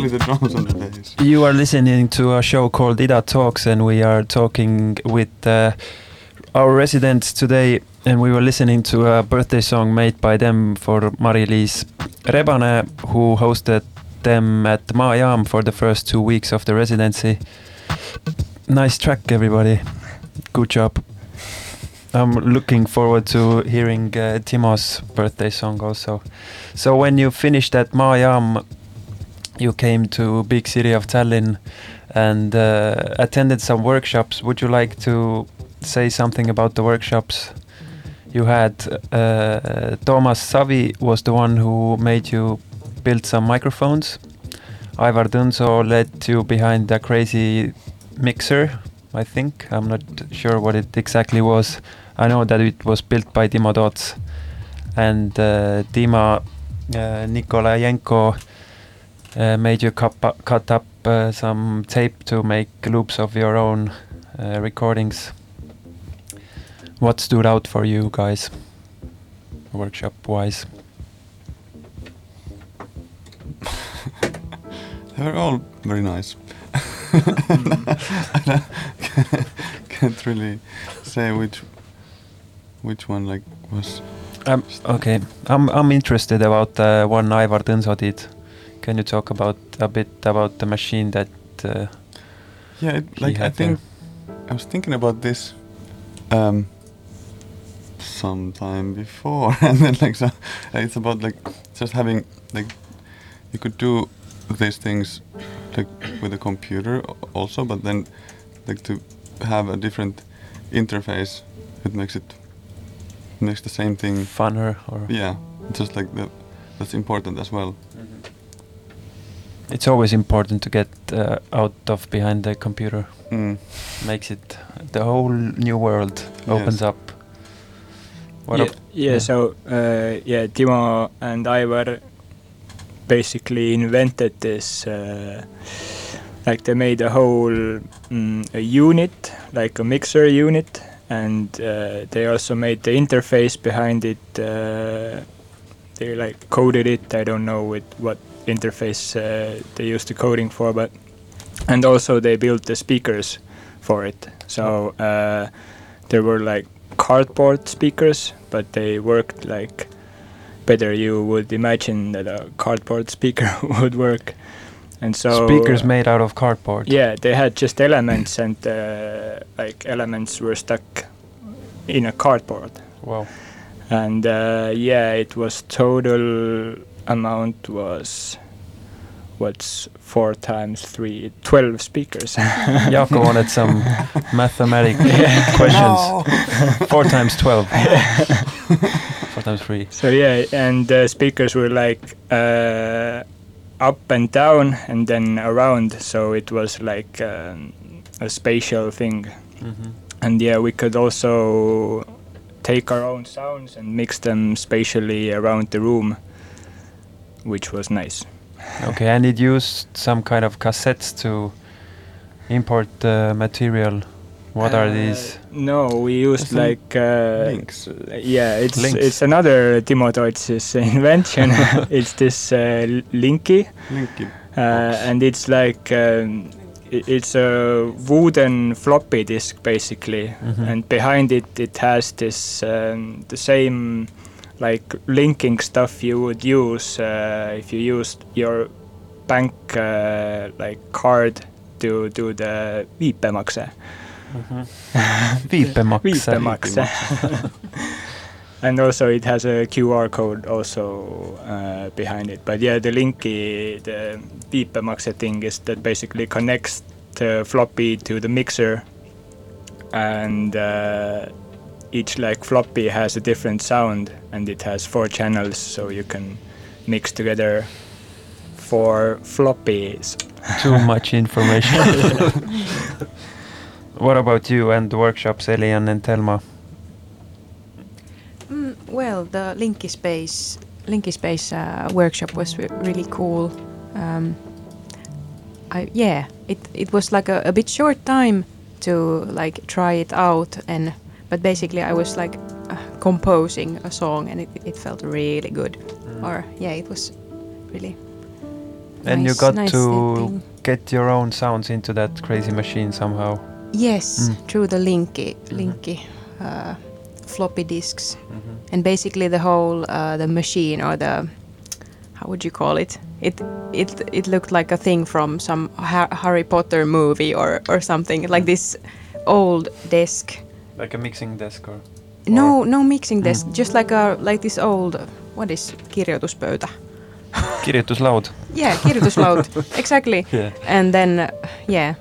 only 0.02 0.18
the 0.18 0.24
drums 0.24 0.54
and 0.54 0.66
the 0.66 0.74
bass. 0.74 1.14
You 1.20 1.44
are 1.44 1.52
listening 1.52 2.08
to 2.08 2.36
a 2.36 2.42
show 2.42 2.68
called 2.68 3.00
Ida 3.00 3.22
Talks, 3.22 3.66
and 3.66 3.84
we 3.84 4.02
are 4.02 4.24
talking 4.24 4.98
with 5.04 5.46
uh, 5.46 5.72
our 6.54 6.74
residents 6.74 7.32
today. 7.32 7.80
And 8.04 8.20
we 8.20 8.32
were 8.32 8.40
listening 8.40 8.82
to 8.84 9.06
a 9.06 9.22
birthday 9.22 9.60
song 9.60 9.94
made 9.94 10.20
by 10.20 10.36
them 10.36 10.74
for 10.74 11.12
Mari-Liis 11.20 11.84
Rebane, 12.24 12.88
who 13.10 13.36
hosted 13.36 13.84
them 14.24 14.66
at 14.66 14.84
Maajaam 14.88 15.46
for 15.46 15.62
the 15.62 15.70
first 15.70 16.08
two 16.08 16.20
weeks 16.20 16.52
of 16.52 16.64
the 16.64 16.74
residency. 16.74 17.38
Nice 18.66 18.98
track, 18.98 19.30
everybody. 19.30 19.80
Good 20.52 20.70
job. 20.70 20.98
I'm 22.12 22.32
looking 22.32 22.86
forward 22.86 23.26
to 23.26 23.60
hearing 23.60 24.08
uh, 24.16 24.40
Timo's 24.44 25.00
birthday 25.14 25.50
song 25.50 25.80
also. 25.80 26.22
So 26.74 26.96
when 26.96 27.18
you 27.18 27.30
finished 27.30 27.74
at 27.76 27.92
Maajaam, 27.92 28.64
you 29.62 29.72
came 29.72 30.06
to 30.08 30.42
big 30.44 30.68
city 30.68 30.92
of 30.92 31.06
Tallinn 31.06 31.58
and 32.14 32.54
uh, 32.54 33.14
attended 33.18 33.60
some 33.60 33.82
workshops. 33.82 34.42
Would 34.42 34.60
you 34.60 34.68
like 34.68 34.96
to 35.00 35.46
say 35.80 36.08
something 36.08 36.50
about 36.50 36.74
the 36.74 36.82
workshops? 36.82 37.50
You 38.32 38.44
had 38.44 38.74
uh, 39.12 39.96
Thomas 40.04 40.40
Savi 40.40 40.98
was 41.00 41.22
the 41.22 41.32
one 41.32 41.56
who 41.56 41.96
made 41.98 42.32
you 42.32 42.58
build 43.04 43.26
some 43.26 43.44
microphones. 43.44 44.18
Ivar 44.98 45.28
Tõnso 45.28 45.86
led 45.86 46.28
you 46.28 46.42
behind 46.44 46.88
the 46.88 46.98
crazy 46.98 47.72
mixer, 48.18 48.78
I 49.14 49.24
think. 49.24 49.66
I'm 49.70 49.88
not 49.88 50.02
sure 50.30 50.60
what 50.60 50.74
it 50.74 50.96
exactly 50.96 51.40
was. 51.40 51.80
I 52.16 52.28
know 52.28 52.44
that 52.44 52.60
it 52.60 52.84
was 52.84 53.00
built 53.00 53.32
by 53.32 53.48
Timo 53.48 53.72
Toots. 53.74 54.14
And 54.96 55.38
uh, 55.38 55.82
Dima 55.92 56.42
uh, 56.94 57.26
Nikolayenko 57.26 58.36
made 59.36 59.82
you 59.82 59.90
cut, 59.90 60.14
up- 60.22 60.44
cut 60.44 60.70
up 60.70 60.84
uh, 61.04 61.32
some 61.32 61.84
tape 61.88 62.24
to 62.24 62.42
make 62.42 62.68
loops 62.86 63.18
of 63.18 63.34
your 63.36 63.56
own 63.56 63.90
uh, 64.38 64.60
recordings. 64.60 65.32
What 67.00 67.20
stood 67.20 67.46
out 67.46 67.66
for 67.66 67.84
you 67.84 68.10
guys, 68.12 68.50
workshop 69.72 70.12
wise? 70.28 70.66
They 75.16 75.24
were 75.24 75.34
all 75.34 75.60
very 75.82 76.00
nice. 76.00 76.36
I 77.12 78.62
can't 79.88 80.26
really 80.26 80.58
say 81.02 81.32
which 81.32 81.62
which 82.82 83.08
one 83.08 83.26
like 83.26 83.42
was. 83.70 84.00
Um, 84.46 84.64
okay, 84.86 85.20
I'm 85.46 85.68
I'm 85.68 85.92
interested 85.92 86.40
about 86.42 86.74
the 86.74 87.06
one 87.08 87.30
Ivar 87.30 87.60
Tõnso 87.62 87.94
did. 87.96 88.26
Can 88.82 88.96
you 88.96 89.04
talk 89.04 89.30
about 89.30 89.56
a 89.80 89.88
bit 89.88 90.08
about 90.26 90.58
the 90.58 90.66
machine 90.66 91.10
that? 91.12 91.28
Uh, 91.64 91.86
Yeah, 92.80 92.96
it, 92.96 93.20
like 93.20 93.36
I 93.38 93.44
had 93.44 93.54
think 93.54 93.78
I 94.50 94.52
was 94.54 94.64
thinking 94.64 94.94
about 94.94 95.22
this 95.22 95.54
um 96.30 96.66
sometime 97.98 98.94
before, 98.94 99.56
and 99.60 99.78
then 99.78 99.96
like 100.00 100.16
so, 100.16 100.30
it's 100.74 100.96
about 100.96 101.22
like 101.22 101.36
just 101.80 101.92
having 101.92 102.24
like 102.52 102.74
you 103.52 103.58
could 103.58 103.78
do 103.78 104.08
these 104.58 104.78
things 104.78 105.20
like 105.76 105.88
with 106.22 106.32
a 106.32 106.38
computer 106.38 107.02
also, 107.34 107.64
but 107.64 107.82
then 107.82 108.06
like 108.66 108.82
to 108.82 109.00
have 109.46 109.68
a 109.68 109.76
different 109.76 110.22
interface, 110.72 111.42
it 111.84 111.94
makes 111.94 112.16
it 112.16 112.34
makes 113.40 113.60
the 113.60 113.68
same 113.70 113.96
thing. 113.96 114.26
funner 114.26 114.76
or 114.88 115.06
Yeah, 115.08 115.36
just 115.72 115.96
like 115.96 116.12
the 116.14 116.28
that's 116.78 116.94
important 116.94 117.38
as 117.38 117.52
well. 117.52 117.74
It's 119.72 119.88
always 119.88 120.12
important 120.12 120.62
to 120.62 120.70
get 120.70 120.88
uh, 121.12 121.38
out 121.52 121.74
of 121.88 122.08
behind 122.10 122.44
the 122.44 122.54
computer. 122.54 123.06
Mm. 123.30 123.56
Makes 124.06 124.30
it 124.30 124.58
the 124.92 125.02
whole 125.04 125.28
new 125.56 125.78
world 125.78 126.22
opens 126.48 126.80
Yes. 126.80 126.82
up. 126.82 126.96
What 128.46 128.58
yeah, 128.58 128.66
ab- 128.66 128.76
yeah, 128.92 129.12
yeah. 129.12 129.18
so 129.18 129.54
uh, 129.66 130.20
yeah, 130.24 130.46
Timo 130.48 131.10
and 131.20 131.46
Ivar 131.46 132.00
basically 133.08 133.72
invented 133.74 134.32
this. 134.40 134.86
Uh, 134.86 135.44
like 136.46 136.64
they 136.64 136.74
made 136.74 137.00
a 137.00 137.08
whole 137.10 137.80
mm, 138.10 138.54
a 138.54 138.60
unit, 138.60 139.32
like 139.52 139.78
a 139.78 139.84
mixer 139.84 140.26
unit, 140.26 140.82
and 141.08 141.48
uh, 141.60 142.04
they 142.10 142.26
also 142.26 142.54
made 142.54 142.82
the 142.82 142.90
interface 142.90 143.56
behind 143.62 144.04
it. 144.04 144.18
Uh, 144.38 145.20
they 145.98 146.14
like 146.16 146.50
coded 146.50 146.86
it. 146.86 147.14
I 147.14 147.22
don't 147.24 147.44
know 147.44 147.62
with 147.64 147.84
what 147.98 148.18
interface 148.46 149.16
uh, 149.16 149.62
they 149.74 149.84
used 149.86 150.08
the 150.08 150.14
coding 150.14 150.50
for, 150.50 150.72
but 150.72 150.90
and 151.68 151.84
also 151.84 152.20
they 152.20 152.36
built 152.36 152.66
the 152.66 152.76
speakers 152.76 153.38
for 153.80 154.04
it. 154.04 154.28
So 154.46 154.94
uh, 154.98 155.48
there 156.08 156.22
were 156.22 156.40
like 156.40 156.66
cardboard 156.96 157.68
speakers, 157.68 158.32
but 158.50 158.72
they 158.72 158.98
worked 158.98 159.44
like 159.44 159.88
better. 160.66 160.92
You 160.92 161.24
would 161.24 161.52
imagine 161.52 162.12
that 162.12 162.26
a 162.26 162.50
cardboard 162.56 163.10
speaker 163.18 163.50
would 163.80 163.94
work, 163.94 164.34
and 165.00 165.14
so 165.16 165.46
speakers 165.46 165.84
made 165.84 166.08
out 166.08 166.20
of 166.20 166.34
cardboard. 166.34 166.88
Yeah, 166.88 167.16
they 167.20 167.34
had 167.34 167.56
just 167.56 167.80
elements, 167.80 168.38
and 168.38 168.56
uh, 168.66 169.40
like 169.58 169.86
elements 169.86 170.40
were 170.40 170.54
stuck 170.54 170.82
in 171.88 172.06
a 172.06 172.12
cardboard. 172.12 172.72
Wow. 173.02 173.26
And 173.90 174.26
uh, 174.26 174.72
yeah, 174.74 175.12
it 175.12 175.36
was 175.36 175.62
total 175.68 176.76
amount 177.06 177.68
was 177.68 178.38
what's 179.38 179.88
four 179.98 180.34
times 180.34 180.82
three, 180.82 181.32
12 181.42 181.82
speakers. 181.82 182.36
Jaakko 182.94 183.24
wanted 183.24 183.50
some 183.50 183.78
mathematic 184.32 184.96
questions. 185.56 185.98
Four 186.88 187.04
times 187.04 187.36
twelve. 187.36 187.66
Four 189.34 189.42
times 189.42 189.62
three. 189.62 189.86
So 189.90 190.10
yeah, 190.10 190.44
and 190.52 190.86
the 190.86 191.08
speakers 191.08 191.54
were 191.54 191.70
like 191.70 192.16
uh, 192.30 193.24
up 193.80 194.10
and 194.10 194.30
down 194.30 194.74
and 194.86 195.06
then 195.06 195.38
around, 195.38 195.92
so 196.00 196.32
it 196.34 196.52
was 196.52 196.80
like 196.80 197.20
um, 197.20 197.72
a 198.20 198.28
spatial 198.28 198.90
thing. 198.90 199.24
Mm-hmm. 199.58 199.90
And 200.22 200.40
yeah, 200.40 200.58
we 200.58 200.70
could 200.70 200.94
also 200.94 202.04
take 202.62 202.92
our 202.92 203.02
own 203.02 203.24
sounds 203.24 203.76
and 203.76 203.96
mix 203.96 204.20
them 204.20 204.54
spatially 204.54 205.32
around 205.32 205.70
the 205.70 205.80
room, 205.80 206.16
which 207.44 207.72
was 207.72 207.90
nice. 207.90 208.24
Okay, 208.84 209.08
and 209.08 209.26
it 209.26 209.38
used 209.40 209.86
some 209.94 210.22
kind 210.22 210.44
of 210.44 210.58
cassettes 210.58 211.12
to 211.22 211.52
import 212.48 212.88
the 213.00 213.34
material. 213.36 214.02
What 214.54 214.74
are 214.74 214.86
Uh, 214.88 214.92
these? 214.92 215.38
No, 215.50 215.88
we 215.88 216.12
used 216.20 216.48
Some 216.48 216.58
like 216.58 216.94
uh, 216.96 217.44
links. 217.46 217.88
Yeah, 218.10 218.58
it's 218.58 218.76
Links. 218.76 218.98
it's 219.06 219.22
another 219.22 219.80
Timo 219.80 220.12
Toots's 220.12 220.74
invention. 220.94 221.50
it's 221.90 222.12
this 222.14 222.52
uh, 222.52 222.86
Linky. 223.12 223.66
Linky. 223.90 224.26
Uh, 224.56 224.60
and 225.08 225.22
it's 225.22 225.48
like 225.48 225.90
um, 225.92 226.50
it's 226.90 227.34
a 227.34 227.90
wooden 228.08 228.74
floppy 228.74 229.24
disk 229.24 229.62
basically, 229.62 230.28
Mhm. 230.44 230.68
and 230.68 230.88
behind 230.88 231.32
it 231.32 231.58
it 231.58 231.78
has 231.78 232.12
this 232.12 232.62
um, 232.62 233.24
the 233.28 233.36
same 233.38 234.06
like 234.60 234.94
linking 235.06 235.58
stuff 235.58 236.02
you 236.02 236.20
would 236.20 236.44
use 236.44 236.98
uh, 237.00 237.54
if 237.58 237.72
you 237.72 237.80
used 237.80 238.24
your 238.34 238.68
bank 239.26 239.52
uh, 239.76 240.48
like 240.58 240.78
card 240.92 241.40
to 241.80 242.08
do 242.10 242.32
the 242.32 242.86
viipemakse. 243.00 243.70
Mhm. 244.32 244.66
Viipemakse. 245.48 246.02
Viipemakse. 246.02 247.50
and 248.62 248.78
also 248.80 249.08
it 249.08 249.24
has 249.24 249.44
a 249.44 249.66
QR 249.66 250.08
code 250.10 250.46
also 250.46 251.36
uh, 251.44 251.90
behind 251.90 252.30
it. 252.30 252.40
But 252.44 252.60
yeah, 252.60 252.78
the 252.78 252.90
linky, 252.90 253.82
the 253.82 254.20
viipemakse 254.50 255.14
thing 255.16 255.42
is 255.42 255.58
that 255.60 255.82
basically 255.82 256.26
connects 256.26 256.82
the 257.16 257.44
floppy 257.44 257.96
to 257.96 258.20
the 258.20 258.28
mixer, 258.28 258.82
and 259.92 260.56
uh, 260.56 261.26
each 261.92 262.18
like 262.18 262.44
floppy 262.44 262.88
has 262.88 263.16
a 263.16 263.20
different 263.20 263.62
sound, 263.62 264.10
and 264.32 264.48
it 264.48 264.62
has 264.62 264.86
four 264.86 265.08
channels, 265.08 265.58
so 265.58 265.90
you 265.90 266.04
can 266.04 266.38
mix 266.86 267.12
together 267.12 267.66
four 268.56 269.18
floppies. 269.22 270.16
Too 270.62 270.78
much 270.78 271.14
information. 271.14 271.78
what 273.98 274.16
about 274.16 274.50
you 274.50 274.70
and 274.70 274.90
the 274.90 274.98
workshops, 274.98 275.48
Elian 275.48 275.88
and 275.88 276.02
Telma? 276.02 276.42
Mm, 278.50 278.76
well, 278.88 279.24
the 279.24 279.54
Linky 279.56 279.88
Space 279.88 280.58
Linky 280.86 281.12
Space 281.12 281.52
uh, 281.52 281.88
workshop 281.92 282.34
was 282.34 282.58
re- 282.58 282.68
really 282.70 283.06
cool. 283.10 283.52
Um, 283.94 284.34
I 285.70 285.88
yeah, 285.92 286.26
it 286.48 286.58
it 286.74 286.92
was 286.92 287.12
like 287.12 287.28
a, 287.28 287.42
a 287.44 287.52
bit 287.52 287.68
short 287.68 288.04
time 288.04 288.44
to 288.80 289.24
like 289.26 289.66
try 289.66 289.92
it 289.92 290.12
out, 290.12 290.58
and 290.66 290.92
but 291.32 291.42
basically 291.42 291.80
I 291.80 291.92
was 291.94 292.16
like 292.18 292.36
uh, 292.70 292.76
composing 293.00 293.78
a 293.84 293.90
song, 293.90 294.28
and 294.30 294.40
it, 294.40 294.48
it 294.66 294.76
felt 294.76 295.02
really 295.02 295.48
good. 295.50 295.76
Or 296.22 296.44
yeah, 296.60 296.72
it 296.76 296.88
was 296.88 297.12
really 297.72 297.96
And 299.06 299.24
you 299.24 299.34
got 299.34 299.54
nice 299.54 299.70
to 299.72 300.14
setting. 300.16 300.42
get 300.62 300.92
your 300.92 301.08
own 301.10 301.32
sounds 301.32 301.70
into 301.70 301.92
that 301.94 302.22
crazy 302.22 302.52
machine 302.52 302.92
somehow. 302.92 303.38
Yes, 303.72 304.28
Mm. 304.28 304.36
through 304.48 304.66
the 304.68 304.76
Linky, 304.78 305.34
Mhm. 305.34 305.56
Linky 305.58 305.98
uh, 306.40 306.74
floppy 307.26 307.64
disks, 307.64 308.16
and 308.72 308.84
basically 308.84 309.28
the 309.28 309.38
whole 309.38 309.84
uh, 309.88 310.18
the 310.18 310.26
machine 310.28 310.84
or 310.84 310.96
the 310.98 311.26
how 312.12 312.26
would 312.28 312.44
you 312.44 312.50
call 312.50 312.76
it? 312.78 312.98
It 313.22 313.40
it 313.72 314.02
it 314.12 314.26
looked 314.26 314.52
like 314.52 314.74
a 314.74 314.76
thing 314.76 315.06
from 315.06 315.38
some 315.40 315.68
ha- 315.78 316.08
Harry 316.22 316.44
Potter 316.44 316.84
movie 316.86 317.34
or 317.34 317.60
or 317.68 317.80
something 317.80 318.28
like 318.30 318.44
this 318.46 318.76
old 319.26 319.68
desk. 319.90 320.38
Like 320.82 320.96
a 320.96 320.98
mixing 321.00 321.38
desk 321.38 321.68
or? 321.68 321.80
No, 322.28 322.64
no 322.64 322.82
mixing 322.82 323.20
Mm. 323.20 323.24
desk, 323.24 323.46
just 323.58 323.74
like 323.74 323.94
a 323.94 324.16
like 324.20 324.38
this 324.42 324.58
old 324.58 324.94
what 325.36 325.50
is 325.50 325.74
kirjoituspöytä? 325.88 326.68
kirjutuslaud. 327.64 328.24
Yeah, 328.54 328.76
kirjoituslaud. 328.82 329.44
exactly. 329.78 330.24
Yeah. 330.32 330.52
and 330.66 330.92
then 330.92 331.18
uh, 331.20 331.28
yeah 331.68 331.94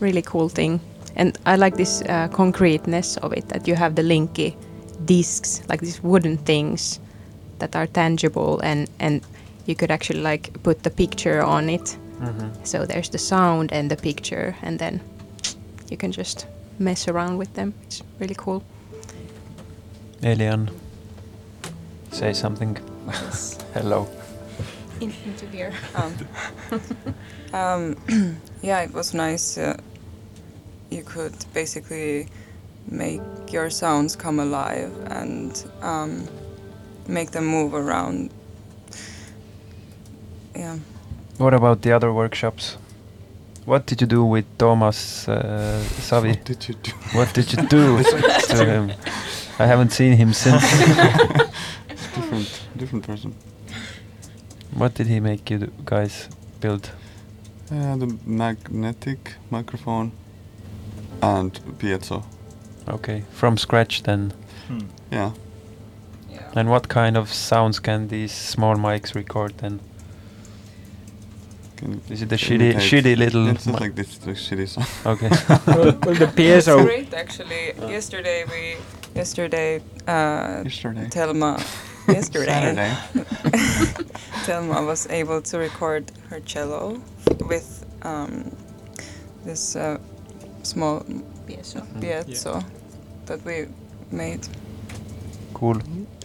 really 0.00 0.22
cool 0.22 0.48
thing 0.48 0.80
and 1.16 1.32
i 1.46 1.56
like 1.64 1.76
this 1.76 2.02
uh, 2.02 2.28
concreteness 2.36 3.18
of 3.22 3.32
it 3.32 3.48
that 3.48 3.68
you 3.68 3.76
have 3.76 3.94
the 3.94 4.02
linky 4.02 4.52
discs 5.08 5.62
like 5.68 5.84
these 5.84 6.00
wooden 6.04 6.38
things 6.38 7.00
that 7.58 7.74
are 7.76 7.86
tangible 7.92 8.60
and 8.62 8.86
and 9.00 9.20
you 9.66 9.74
could 9.76 9.90
actually 9.90 10.22
like 10.32 10.50
put 10.62 10.82
the 10.82 10.90
picture 10.90 11.42
on 11.46 11.68
it 11.68 11.98
Mm-hmm. 12.20 12.48
so 12.64 12.78
there's 12.86 13.08
the 13.10 13.18
sound 13.18 13.72
and 13.72 13.90
the 13.90 13.96
picture 13.96 14.54
and 14.62 14.78
then 14.78 15.00
you 15.90 15.96
can 15.96 16.12
just 16.12 16.46
mess 16.78 17.08
around 17.08 17.38
with 17.38 17.52
them 17.54 17.74
it's 17.84 18.02
really 18.18 18.36
cool 18.36 18.62
Elian, 20.22 20.68
say 22.10 22.32
something. 22.32 22.76
Hello. 23.74 24.08
In, 25.00 25.12
into 25.24 25.46
beer 25.46 25.72
Um, 25.94 26.14
um, 28.08 28.36
yeah, 28.62 28.80
it 28.80 28.92
was 28.92 29.14
nice. 29.14 29.56
Uh, 29.56 29.76
you 30.90 31.04
could 31.04 31.34
basically 31.54 32.26
make 32.90 33.20
your 33.52 33.70
sounds 33.70 34.16
come 34.16 34.40
alive 34.40 34.92
and 35.06 35.64
um, 35.82 36.26
make 37.06 37.30
them 37.30 37.46
move 37.46 37.74
around. 37.74 38.30
Yeah. 40.56 40.78
What 41.36 41.54
about 41.54 41.82
the 41.82 41.92
other 41.92 42.12
workshops? 42.12 42.76
What 43.68 43.84
did 43.84 44.00
you 44.00 44.06
do 44.06 44.24
with 44.24 44.46
Thomas 44.56 45.28
uh, 45.28 45.84
Savi? 46.00 46.28
What 46.30 46.44
did 46.46 46.68
you 46.68 46.74
do? 46.82 46.90
What 47.12 47.34
did 47.34 47.52
you 47.52 47.66
do 47.68 48.02
to 48.48 48.64
him? 48.64 48.92
I 49.58 49.66
haven't 49.66 49.92
seen 49.92 50.14
him 50.16 50.32
since. 50.32 50.62
different, 52.14 52.62
different 52.78 53.06
person. 53.06 53.34
what 54.72 54.94
did 54.94 55.06
he 55.06 55.20
make 55.20 55.50
you 55.50 55.70
guys 55.84 56.30
build? 56.60 56.92
Uh, 57.70 57.96
the 57.96 58.18
magnetic 58.24 59.34
microphone 59.50 60.12
and 61.20 61.60
piezo. 61.78 62.24
Okay, 62.88 63.24
from 63.32 63.58
scratch 63.58 64.02
then. 64.04 64.32
Hmm. 64.68 64.86
Yeah. 65.12 65.32
Yeah. 66.30 66.50
And 66.56 66.70
what 66.70 66.88
kind 66.88 67.18
of 67.18 67.30
sounds 67.30 67.80
can 67.80 68.08
these 68.08 68.32
small 68.32 68.76
mics 68.76 69.14
record 69.14 69.58
then? 69.58 69.80
Can 71.78 72.00
Is 72.10 72.22
it 72.22 72.28
the 72.28 72.36
shitty, 72.36 72.72
imitate- 72.72 72.82
shitty 73.04 73.16
little? 73.16 73.46
It's 73.48 73.64
just 73.64 73.80
like 73.80 73.94
this, 73.94 74.18
the 74.18 74.32
shitty 74.32 74.68
sound. 74.68 74.88
okay. 75.06 75.30
well, 75.66 75.98
well, 76.04 76.14
the 76.14 76.24
It's 76.36 76.66
piezo. 76.66 76.82
great 76.84 77.14
actually. 77.14 77.72
Yesterday 77.88 78.44
we 78.50 78.76
yesterday 79.14 79.80
uh, 80.08 80.62
Yesterday. 80.64 81.06
Telma 81.10 81.52
yesterday 82.08 82.46
Saturday. 82.46 82.92
Telma 84.46 84.84
was 84.86 85.06
able 85.10 85.40
to 85.42 85.58
record 85.58 86.10
her 86.30 86.40
cello 86.40 87.00
with 87.48 87.84
um, 88.02 88.50
this 89.44 89.76
uh, 89.76 89.98
small 90.62 91.00
piezo 91.46 91.80
piezo 92.00 92.64
that 93.26 93.44
we 93.44 93.66
made. 94.10 94.40
cool. 95.54 95.76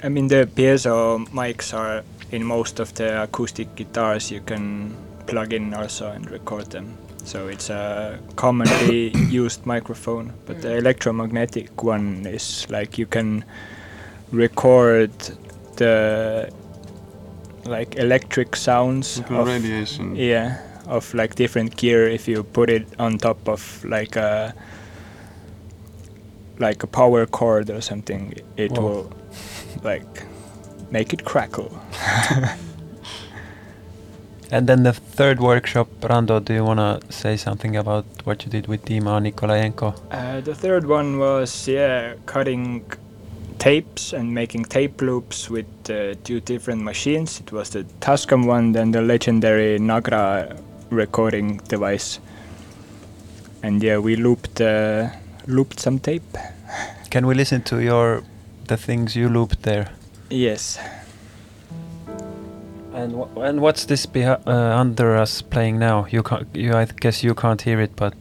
I 0.03 0.09
mean, 0.09 0.27
the 0.29 0.47
piezo 0.55 1.27
mics 1.29 1.73
are 1.73 2.03
in 2.31 2.43
most 2.43 2.79
of 2.79 2.93
the 2.95 3.21
acoustic 3.23 3.75
guitars. 3.75 4.31
You 4.31 4.41
can 4.41 4.95
plug 5.25 5.53
in 5.53 5.73
also 5.73 6.09
and 6.11 6.29
record 6.31 6.71
them. 6.71 6.97
So 7.25 7.47
it's 7.47 7.69
a 7.69 8.19
commonly 8.35 9.09
used 9.29 9.65
microphone. 9.65 10.33
But 10.45 10.61
the 10.61 10.69
mm. 10.69 10.77
electromagnetic 10.79 11.83
one 11.83 12.25
is 12.25 12.67
like 12.69 12.97
you 12.97 13.05
can 13.05 13.45
record 14.31 15.11
the 15.77 16.49
like 17.65 17.95
electric 17.95 18.55
sounds 18.55 19.19
Like 19.19 19.31
of, 19.31 19.47
radiation. 19.47 20.15
yeah 20.15 20.57
of 20.87 21.13
like 21.13 21.35
different 21.35 21.77
gear 21.77 22.09
if 22.09 22.27
you 22.27 22.43
put 22.43 22.69
it 22.69 22.85
on 22.99 23.17
top 23.17 23.47
of 23.47 23.85
like 23.85 24.15
a 24.17 24.53
like 26.59 26.83
a 26.83 26.87
power 26.87 27.25
cord 27.25 27.69
or 27.69 27.79
something 27.81 28.33
it 28.57 28.71
Wow. 28.71 28.81
will 28.83 29.13
like 29.83 30.25
make 30.91 31.13
it 31.13 31.23
crackle 31.23 31.71
And 34.53 34.67
then 34.67 34.83
the 34.83 34.93
third 34.93 35.39
workshop, 35.39 35.87
Rando, 36.01 36.39
do 36.39 36.53
you 36.53 36.63
wanna 36.63 36.99
say 37.09 37.37
something 37.37 37.75
about 37.75 38.05
what 38.23 38.45
you 38.45 38.51
did 38.51 38.67
with 38.67 38.85
Dima 38.85 39.19
Nikolayenko? 39.19 39.95
uh, 40.11 40.41
the 40.41 40.53
third 40.53 40.85
one 40.85 41.17
was 41.17 41.67
yeah 41.67 42.13
cutting 42.27 42.83
tapes 43.57 44.13
and 44.13 44.31
making 44.31 44.65
tape 44.65 45.01
loops 45.01 45.49
with 45.49 45.65
uh, 45.89 46.13
two 46.23 46.39
different 46.41 46.83
machines 46.83 47.39
it 47.39 47.51
was 47.51 47.69
the 47.69 47.83
tascam 48.01 48.45
one 48.45 48.73
then 48.73 48.91
the 48.91 49.01
legendary 49.01 49.79
nagra 49.79 50.55
recording 50.91 51.57
device 51.69 52.19
and 53.63 53.81
yeah 53.81 53.97
we 53.97 54.15
looped 54.15 54.59
uh, 54.61 55.07
looped 55.47 55.79
some 55.79 55.97
tape 55.97 56.37
Can 57.09 57.25
we 57.25 57.33
listen 57.35 57.61
to 57.63 57.81
your 57.81 58.23
the 58.67 58.77
things 58.77 59.15
you 59.15 59.29
looped 59.29 59.63
there? 59.63 59.87
yes 60.29 60.77
And 62.93 63.13
wh- 63.15 63.37
and 63.41 63.59
what's 63.61 63.85
this 63.85 64.05
behi- 64.05 64.39
uh, 64.47 64.79
under 64.79 65.15
us 65.17 65.41
playing 65.41 65.79
now? 65.79 66.05
You 66.09 66.23
can't. 66.23 66.47
You 66.53 66.73
I 66.73 66.85
guess 66.85 67.23
you 67.23 67.33
can't 67.33 67.61
hear 67.61 67.81
it, 67.81 67.95
but 67.95 68.13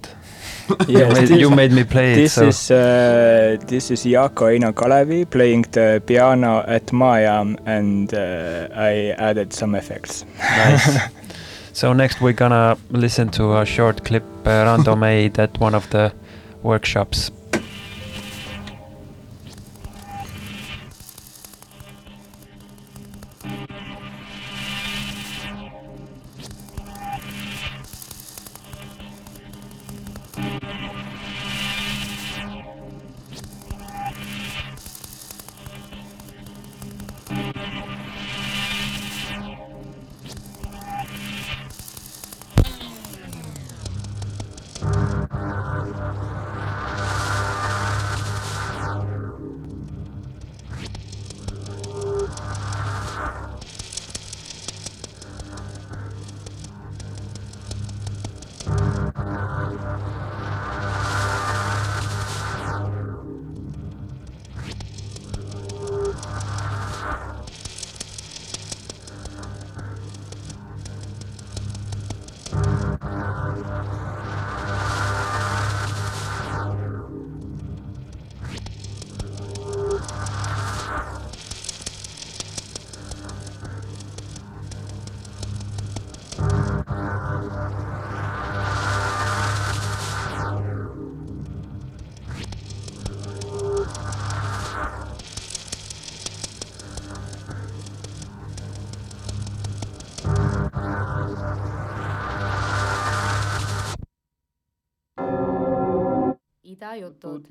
you, 0.89 0.99
Yes, 0.99 1.15
made, 1.15 1.29
this- 1.29 1.41
you 1.41 1.51
made 1.51 1.73
me 1.73 1.85
play 1.85 2.13
it. 2.13 2.17
This 2.17 2.33
So 2.35 2.47
is 2.49 2.71
uh, 2.71 3.57
this 3.67 3.91
is 3.91 4.05
Jaakko 4.05 4.47
Eino 4.59 4.73
Kalevi 4.73 5.25
playing 5.29 5.63
the 5.73 6.03
piano 6.07 6.65
at 6.67 6.87
Maajam, 6.87 7.59
and 7.67 8.13
uh, 8.15 8.69
I 8.75 9.15
added 9.19 9.53
some 9.53 9.75
effects. 9.75 10.25
nice. 10.39 10.99
so 11.73 11.93
next 11.93 12.21
we're 12.21 12.33
gonna 12.33 12.77
listen 12.91 13.29
to 13.31 13.59
a 13.59 13.67
short 13.67 14.05
clip 14.05 14.25
uh, 14.47 14.65
Rando 14.65 14.97
made 14.99 15.39
at 15.39 15.59
one 15.61 15.75
of 15.75 15.89
the 15.91 16.13
workshops. 16.63 17.31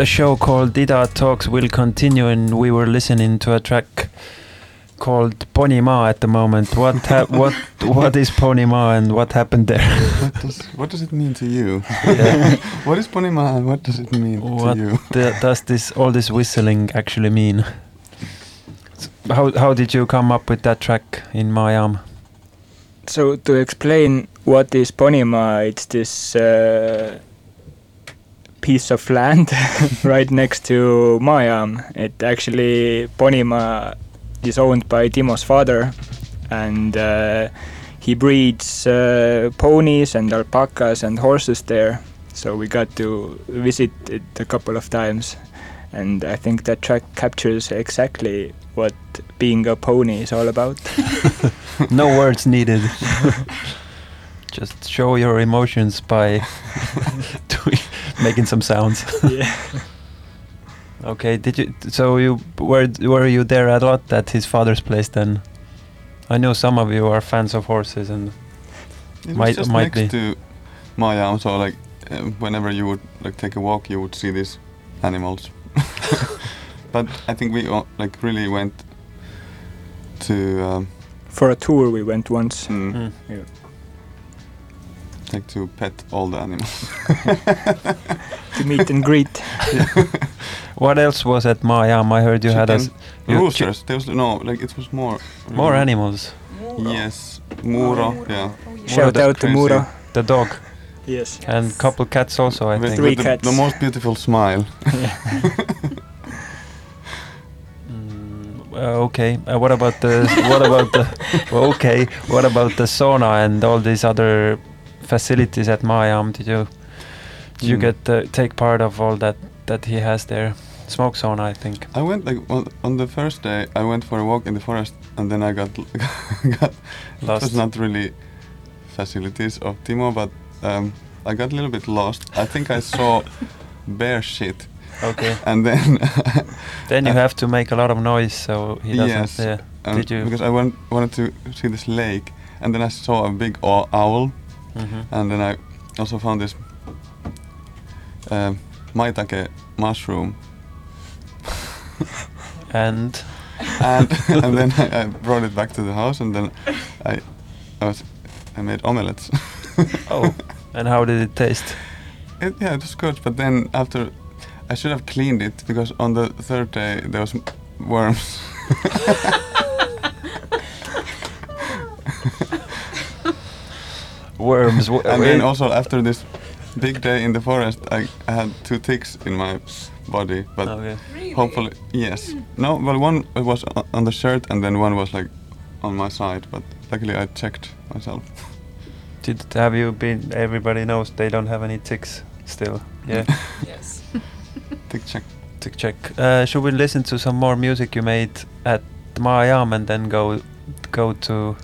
the 0.00 0.06
show 0.06 0.34
called 0.34 0.72
Dida 0.72 1.12
Talks 1.12 1.46
will 1.46 1.68
continue, 1.68 2.26
and 2.26 2.58
we 2.58 2.70
were 2.70 2.86
listening 2.86 3.38
to 3.40 3.54
a 3.54 3.60
track 3.60 4.08
called 4.98 5.44
Pony 5.52 5.82
Ma 5.82 6.06
at 6.08 6.22
the 6.22 6.26
moment. 6.26 6.74
What 6.74 6.96
what 7.28 7.52
what 7.82 8.16
is 8.16 8.30
Pony 8.30 8.64
Ma 8.64 8.94
and 8.94 9.12
what 9.12 9.34
happened 9.34 9.66
there? 9.66 9.86
what 10.22 10.40
does 10.40 10.58
what 10.78 10.88
does 10.88 11.02
it 11.02 11.12
mean 11.12 11.34
to 11.34 11.44
you? 11.44 11.82
Yeah. 12.06 12.56
what 12.88 12.96
is 12.96 13.08
Pony 13.08 13.28
Ma 13.28 13.56
and 13.56 13.66
what 13.66 13.82
does 13.82 13.98
it 13.98 14.10
mean 14.12 14.40
what 14.40 14.72
to 14.72 14.80
you? 14.80 14.90
What 14.92 15.40
does 15.42 15.60
this 15.64 15.92
all 15.92 16.12
this 16.12 16.30
whistling 16.30 16.90
actually 16.94 17.28
mean? 17.28 17.66
How 19.28 19.52
how 19.52 19.74
did 19.74 19.92
you 19.92 20.06
come 20.06 20.32
up 20.32 20.48
with 20.48 20.62
that 20.62 20.80
track 20.80 21.24
in 21.34 21.52
my 21.52 21.76
arm? 21.76 21.98
So 23.06 23.36
to 23.36 23.52
explain 23.54 24.28
what 24.44 24.74
is 24.74 24.90
Pony 24.90 25.24
Ma, 25.24 25.58
it's 25.58 25.84
this. 25.84 26.34
Uh, 26.34 27.20
piece 28.60 28.90
of 28.90 29.08
land 29.10 29.50
right 30.04 30.30
next 30.30 30.64
to 30.66 31.18
Maajaam. 31.22 31.96
It 31.96 32.22
actually, 32.22 33.08
Ponima 33.18 33.94
is 34.42 34.58
owned 34.58 34.88
by 34.88 35.08
Timo's 35.08 35.42
father 35.42 35.92
and 36.50 36.96
uh, 36.96 37.48
he 38.00 38.14
breeds 38.14 38.86
uh, 38.86 39.50
ponies 39.58 40.14
and 40.14 40.32
alpacas 40.32 41.02
and 41.02 41.18
horses 41.18 41.62
there. 41.62 42.02
So 42.32 42.56
we 42.56 42.68
got 42.68 42.94
to 42.96 43.38
visit 43.48 43.90
it 44.08 44.22
a 44.38 44.44
couple 44.44 44.76
of 44.76 44.88
times 44.88 45.36
and 45.92 46.24
I 46.24 46.36
think 46.36 46.64
that 46.64 46.82
track 46.82 47.02
captures 47.16 47.72
exactly 47.72 48.52
what 48.74 48.94
being 49.38 49.66
a 49.66 49.76
pony 49.76 50.22
is 50.22 50.32
all 50.32 50.48
about. 50.48 50.78
no 51.90 52.06
words 52.18 52.46
needed. 52.46 52.80
Just 54.52 54.88
show 54.88 55.16
your 55.16 55.40
emotions 55.40 56.00
by 56.00 56.42
doing 57.48 57.78
making 58.22 58.46
some 58.46 58.62
sounds. 58.62 59.04
yeah. 59.30 59.52
Okay. 61.02 61.38
Did 61.38 61.56
you? 61.56 61.74
So 61.88 62.18
you 62.18 62.38
were 62.58 62.86
were 63.00 63.26
you 63.26 63.42
there 63.44 63.68
a 63.68 63.78
lot 63.78 64.12
at 64.12 64.30
his 64.30 64.44
father's 64.44 64.80
place 64.80 65.08
then? 65.08 65.40
I 66.28 66.36
know 66.38 66.52
some 66.52 66.78
of 66.78 66.92
you 66.92 67.06
are 67.06 67.20
fans 67.22 67.54
of 67.54 67.64
horses 67.64 68.10
and 68.10 68.30
it 69.26 69.34
might 69.34 69.48
was 69.48 69.56
just 69.56 69.70
might 69.70 69.94
next 69.96 70.00
be. 70.00 70.08
to 70.08 70.36
my 70.96 71.16
house. 71.16 71.42
So 71.42 71.56
like, 71.56 71.74
uh, 72.10 72.30
whenever 72.38 72.70
you 72.70 72.86
would 72.86 73.00
like 73.24 73.36
take 73.38 73.56
a 73.56 73.60
walk, 73.60 73.88
you 73.90 73.98
would 74.00 74.14
see 74.14 74.30
these 74.30 74.58
animals. 75.02 75.48
but 76.92 77.06
I 77.28 77.34
think 77.34 77.54
we 77.54 77.66
all, 77.66 77.86
like 77.98 78.22
really 78.22 78.48
went 78.48 78.84
to. 80.20 80.62
Um, 80.62 80.88
For 81.28 81.50
a 81.50 81.56
tour, 81.56 81.90
we 81.90 82.02
went 82.02 82.28
once. 82.30 82.66
Mm. 82.68 82.92
Mm. 82.92 83.12
Yeah 83.28 83.44
like 85.32 85.46
to 85.48 85.66
pet 85.76 85.92
all 86.10 86.28
the 86.28 86.38
animals. 86.38 86.88
to 88.56 88.64
meet 88.64 88.90
and 88.90 89.04
greet. 89.04 89.42
What 90.80 90.98
else 90.98 91.26
was 91.26 91.44
at 91.44 91.60
Maajaam? 91.60 92.10
I 92.10 92.22
heard 92.22 92.42
you 92.42 92.52
Chicken, 92.52 92.68
had 92.68 92.90
a. 93.28 93.38
roosters. 93.38 93.82
There 93.82 93.96
was 93.96 94.08
no 94.08 94.36
like 94.36 94.62
it 94.62 94.74
was 94.78 94.90
more 94.92 95.18
mm. 95.18 95.54
more 95.54 95.74
animals. 95.74 96.32
Yes, 96.78 97.40
Mura. 97.62 98.06
Oh, 98.06 98.26
Yeah. 98.28 98.52
Oh, 98.66 98.86
Shout 98.86 99.16
out 99.18 99.38
to 99.40 99.48
Mura, 99.48 99.86
the 100.14 100.22
dog. 100.22 100.48
yes. 101.06 101.38
And 101.46 101.76
couple 101.78 102.06
cats 102.06 102.38
also. 102.38 102.68
I 102.68 102.78
with, 102.78 102.90
think 102.90 102.96
three 102.96 103.10
with 103.10 103.24
cats. 103.24 103.42
The, 103.42 103.50
the 103.50 103.56
most 103.56 103.78
beautiful 103.78 104.14
smile. 104.14 104.66
Mm, 107.90 108.72
uh, 108.72 109.04
okay. 109.06 109.38
Uh, 109.46 109.58
what 109.58 109.72
about 109.72 110.00
the 110.00 110.24
what 110.48 110.62
about 110.64 110.92
the 110.92 111.04
okay? 111.52 112.06
What 112.28 112.44
about 112.44 112.76
the 112.76 112.84
sauna 112.84 113.44
and 113.44 113.64
all 113.64 113.80
these 113.80 114.04
other 114.04 114.58
facilities 115.10 115.68
at 115.68 115.80
Maajaam? 115.82 116.32
Did 116.32 116.46
you 116.46 116.66
did 117.58 117.68
you 117.70 117.76
Mm. 117.76 117.80
get 117.80 118.08
uh, 118.08 118.22
take 118.32 118.54
part 118.56 118.80
of 118.80 119.00
all 119.00 119.16
that 119.18 119.36
that 119.66 119.84
he 119.86 120.00
has 120.00 120.24
there? 120.26 120.52
Smoke 120.88 121.16
sauna, 121.18 121.40
I 121.50 121.54
think. 121.54 121.78
I 121.94 122.02
went 122.02 122.24
like 122.24 122.38
on, 122.50 122.64
on 122.82 122.96
the 122.96 123.06
first 123.06 123.42
day. 123.42 123.66
I 123.76 123.82
went 123.90 124.04
for 124.04 124.18
a 124.18 124.24
walk 124.24 124.46
in 124.46 124.54
the 124.54 124.60
forest, 124.60 124.94
and 125.16 125.30
then 125.30 125.42
I 125.42 125.52
got 125.52 125.70
got 126.60 126.72
It 127.22 127.28
was 127.28 127.42
Lost. 127.42 127.54
not 127.54 127.76
really 127.76 128.12
facilities 128.96 129.58
of 129.62 129.74
Timo, 129.84 130.12
but 130.12 130.30
um, 130.62 130.92
I 131.26 131.34
got 131.34 131.52
a 131.52 131.54
little 131.54 131.70
bit 131.70 131.86
lost. 131.88 132.22
I 132.42 132.46
think 132.46 132.70
I 132.70 132.80
saw 132.80 133.22
bear 133.86 134.22
shit, 134.22 134.66
Okay. 135.04 135.36
and 135.46 135.64
then 135.66 135.98
Then 136.88 137.06
you 137.06 137.12
have 137.12 137.34
to 137.36 137.46
make 137.48 137.70
a 137.74 137.76
lot 137.76 137.90
of 137.90 137.98
noise, 137.98 138.34
so 138.34 138.78
he 138.84 138.96
doesn't. 138.96 139.08
Yes. 139.08 139.38
Yeah. 139.38 139.58
um, 139.84 139.96
Did 139.96 140.10
you- 140.10 140.24
because 140.24 140.42
I 140.46 140.50
want, 140.50 140.74
wanted 140.90 141.12
to 141.12 141.52
see 141.52 141.68
this 141.70 141.86
lake, 141.88 142.32
and 142.60 142.74
then 142.74 142.82
I 142.82 142.88
saw 142.90 143.24
a 143.26 143.30
big 143.30 143.58
owl, 143.92 144.30
Mhm. 144.80 145.04
and 145.12 145.30
then 145.30 145.40
I 145.40 145.56
also 146.00 146.18
found 146.18 146.40
this 146.40 146.54
um, 148.30 148.58
maitake 148.94 149.48
mushroom, 149.76 150.34
And 152.72 153.22
and 153.80 154.10
and 154.28 154.58
then 154.58 154.72
I, 154.78 155.02
I 155.02 155.06
brought 155.22 155.42
it 155.42 155.54
back 155.54 155.72
to 155.72 155.82
the 155.82 155.92
house, 155.92 156.20
and 156.24 156.34
then 156.34 156.50
I 157.06 157.18
I 157.82 157.86
was 157.86 158.04
I 158.58 158.62
made 158.62 158.80
omelets. 158.84 159.30
oh, 160.10 160.34
and 160.74 160.88
how 160.88 161.04
did 161.04 161.20
it 161.22 161.36
taste? 161.36 161.76
It, 162.40 162.54
yeah, 162.60 162.74
it 162.74 162.80
was 162.82 162.94
good, 162.94 163.20
but 163.22 163.36
then 163.36 163.68
after, 163.74 164.10
I 164.70 164.74
should 164.74 164.92
have 164.92 165.04
cleaned 165.06 165.42
it 165.42 165.64
because 165.66 165.92
on 165.98 166.14
the 166.14 166.28
third 166.42 166.70
day 166.70 167.00
there 167.10 167.20
was 167.20 167.34
worms. 167.78 168.38
Worms. 174.40 174.88
and 174.88 175.22
then 175.22 175.40
also 175.40 175.70
after 175.72 176.02
this 176.02 176.24
big 176.78 177.00
day 177.00 177.24
in 177.24 177.32
the 177.32 177.40
forest, 177.40 177.78
I, 177.92 178.08
I 178.28 178.32
had 178.32 178.50
two 178.64 178.78
ticks 178.78 179.18
in 179.26 179.34
my 179.34 179.60
body, 180.08 180.44
but 180.56 180.68
okay. 180.68 180.96
hopefully 181.32 181.72
yes. 181.92 182.34
No, 182.56 182.76
well 182.76 182.98
one 182.98 183.24
was 183.36 183.64
on 183.92 184.04
the 184.04 184.12
shirt 184.12 184.46
and 184.50 184.62
then 184.62 184.78
one 184.78 184.96
was 184.96 185.12
like 185.14 185.28
on 185.82 185.96
my 185.96 186.08
side, 186.08 186.46
but 186.50 186.62
luckily 186.90 187.14
I 187.14 187.26
checked 187.26 187.70
myself. 187.94 188.22
Did 189.22 189.44
have 189.54 189.74
you 189.74 189.92
been? 189.92 190.32
Everybody 190.32 190.84
knows 190.84 191.10
they 191.10 191.28
don't 191.28 191.46
have 191.46 191.62
any 191.62 191.78
ticks 191.78 192.22
still. 192.46 192.80
Yeah. 193.06 193.24
Yes. 193.66 194.02
Tick 194.88 195.04
check. 195.06 195.22
Tick 195.60 195.76
check. 195.76 195.94
Uh, 196.18 196.46
should 196.46 196.62
we 196.62 196.70
listen 196.70 197.02
to 197.04 197.18
some 197.18 197.36
more 197.36 197.56
music 197.56 197.94
you 197.94 198.02
made 198.02 198.30
at 198.64 198.82
Maajaam 199.14 199.74
and 199.74 199.86
then 199.86 200.08
go 200.08 200.40
go 200.90 201.12
to 201.12 201.56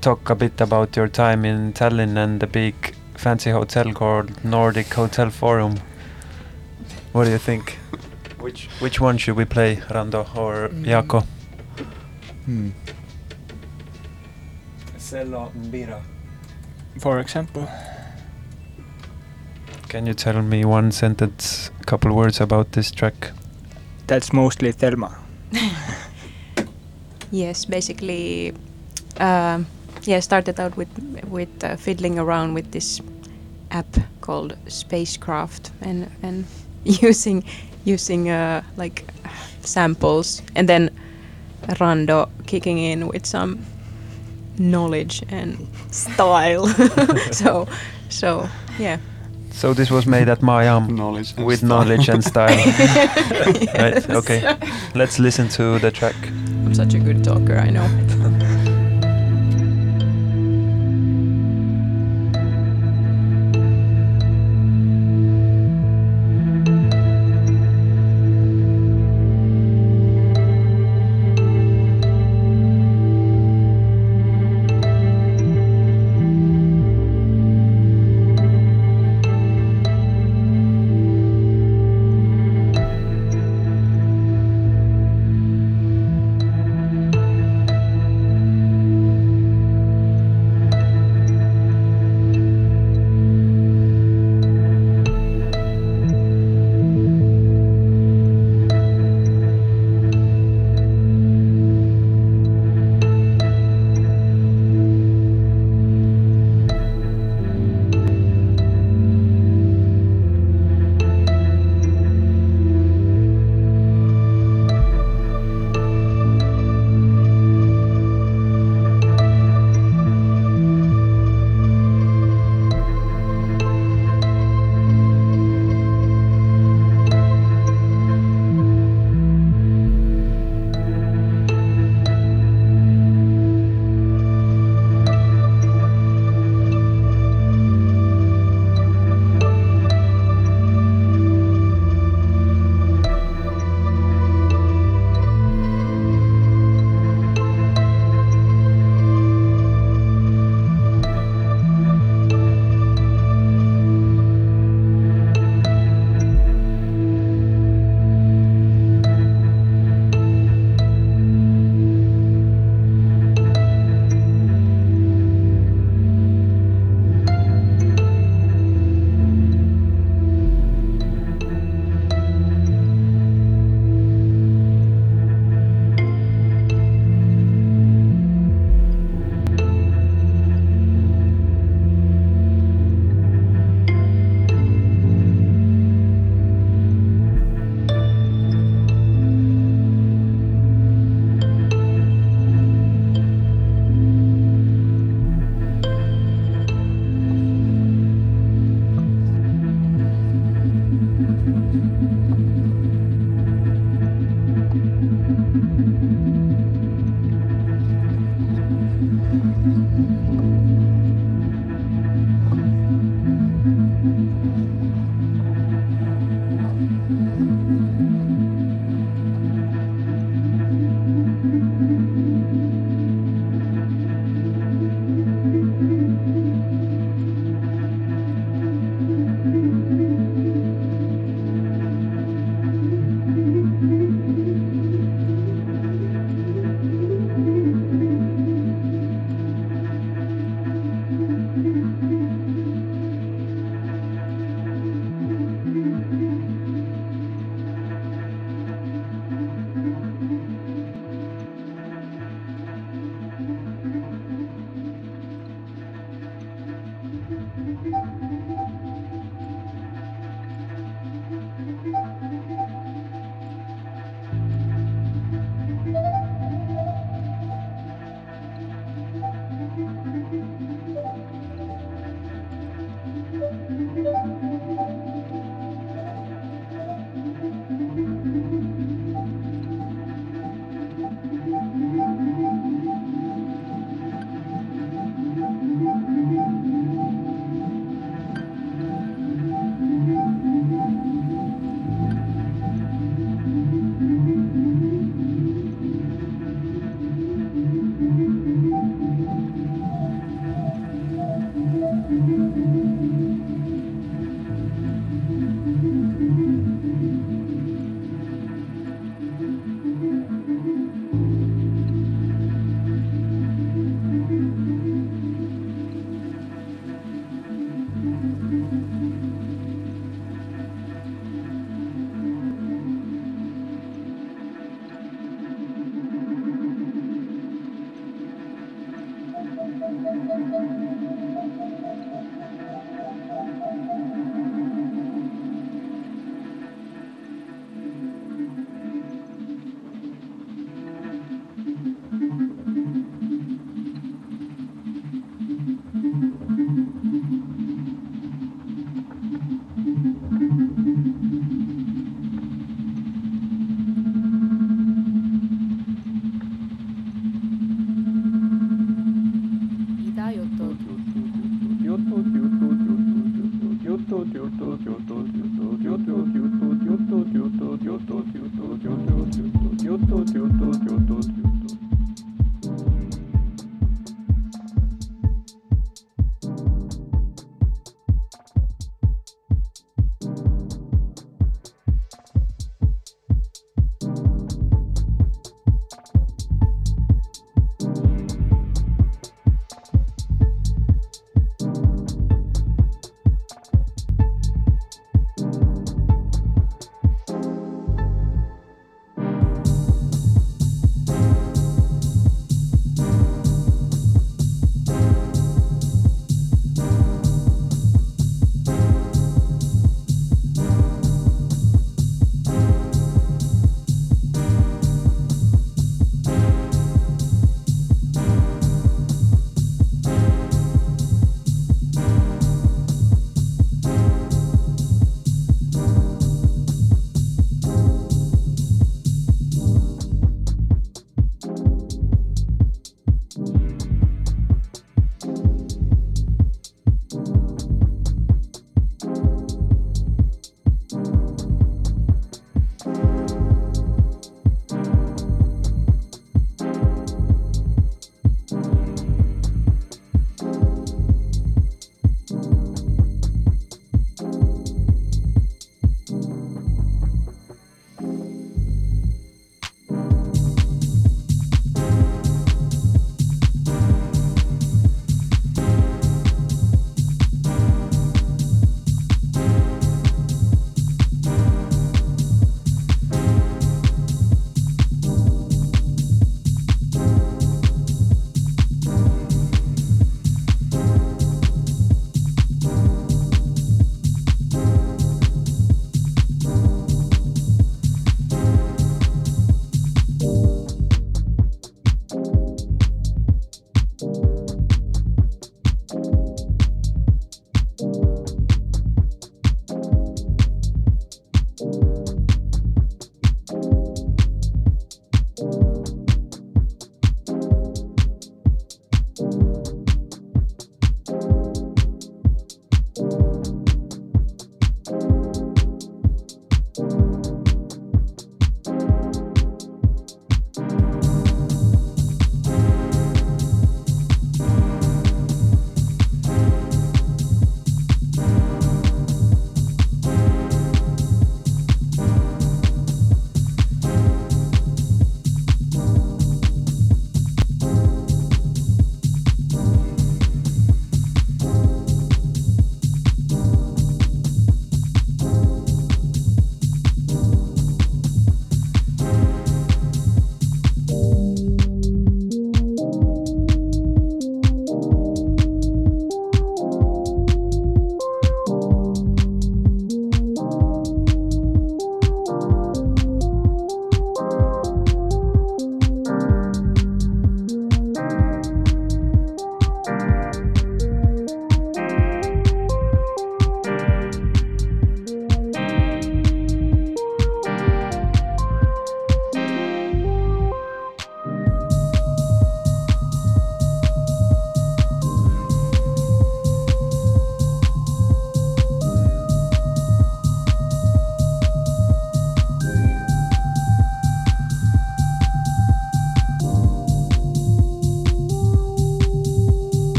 talk 0.00 0.30
a 0.30 0.34
bit 0.34 0.60
about 0.60 0.96
your 0.96 1.08
time 1.08 1.44
in 1.44 1.72
Tallinn 1.72 2.16
and 2.16 2.40
the 2.40 2.46
big 2.46 2.74
fancy 3.16 3.50
hotel 3.50 3.92
called 3.92 4.44
Nordic 4.44 4.92
Hotel 4.94 5.30
Forum? 5.30 5.74
What 7.12 7.24
do 7.24 7.30
you 7.30 7.38
think? 7.38 7.78
Which 8.40 8.68
which 8.80 9.00
one 9.00 9.18
should 9.18 9.36
we 9.36 9.44
play, 9.44 9.76
Rando 9.90 10.20
or 10.36 10.68
Mm. 10.68 10.84
Jaakko? 10.86 11.24
Hmm. 12.44 12.70
Cello 14.98 15.50
Mbira. 15.56 16.00
For 17.00 17.18
example. 17.18 17.66
Can 19.88 20.06
you 20.06 20.14
tell 20.14 20.42
me 20.42 20.64
one 20.64 20.92
sentence, 20.92 21.70
a 21.80 21.84
couple 21.84 22.12
words 22.14 22.40
about 22.40 22.72
this 22.72 22.90
track? 22.92 23.32
That's 24.06 24.32
mostly 24.32 24.72
Telma. 24.72 25.10
Yes, 27.30 27.64
basically, 27.66 28.52
um, 29.20 29.66
yeah, 30.04 30.20
started 30.20 30.60
out 30.60 30.76
with 30.76 30.88
with 31.30 31.64
uh, 31.64 31.76
fiddling 31.76 32.18
around 32.18 32.54
with 32.54 32.70
this 32.72 33.00
app 33.70 33.96
called 34.20 34.56
Spacecraft 34.68 35.70
and 35.80 36.10
and 36.22 36.44
using 36.84 37.44
using 37.84 38.30
uh, 38.30 38.62
like 38.76 39.04
samples, 39.62 40.42
and 40.56 40.68
then 40.68 40.90
Rando 41.62 42.28
kicking 42.46 42.78
in 42.78 43.08
with 43.08 43.26
some 43.26 43.58
knowledge 44.58 45.22
and 45.28 45.56
style. 45.90 46.66
so 47.32 47.66
so 48.08 48.48
yeah. 48.78 48.98
So 49.50 49.74
this 49.74 49.90
was 49.90 50.06
made 50.06 50.28
at 50.28 50.40
Maajaam 50.40 50.88
Knowledge. 50.90 51.34
with 51.36 51.58
style. 51.58 51.68
knowledge 51.68 52.08
and 52.08 52.22
style. 52.22 52.56
right? 53.74 54.08
Okay. 54.10 54.56
Let's 54.94 55.18
listen 55.18 55.48
to 55.48 55.80
the 55.80 55.90
track. 55.90 56.14
I'm 56.64 56.74
such 56.74 56.94
a 56.94 56.98
good 57.00 57.24
talker, 57.24 57.56
I 57.58 57.70
know. 57.70 58.47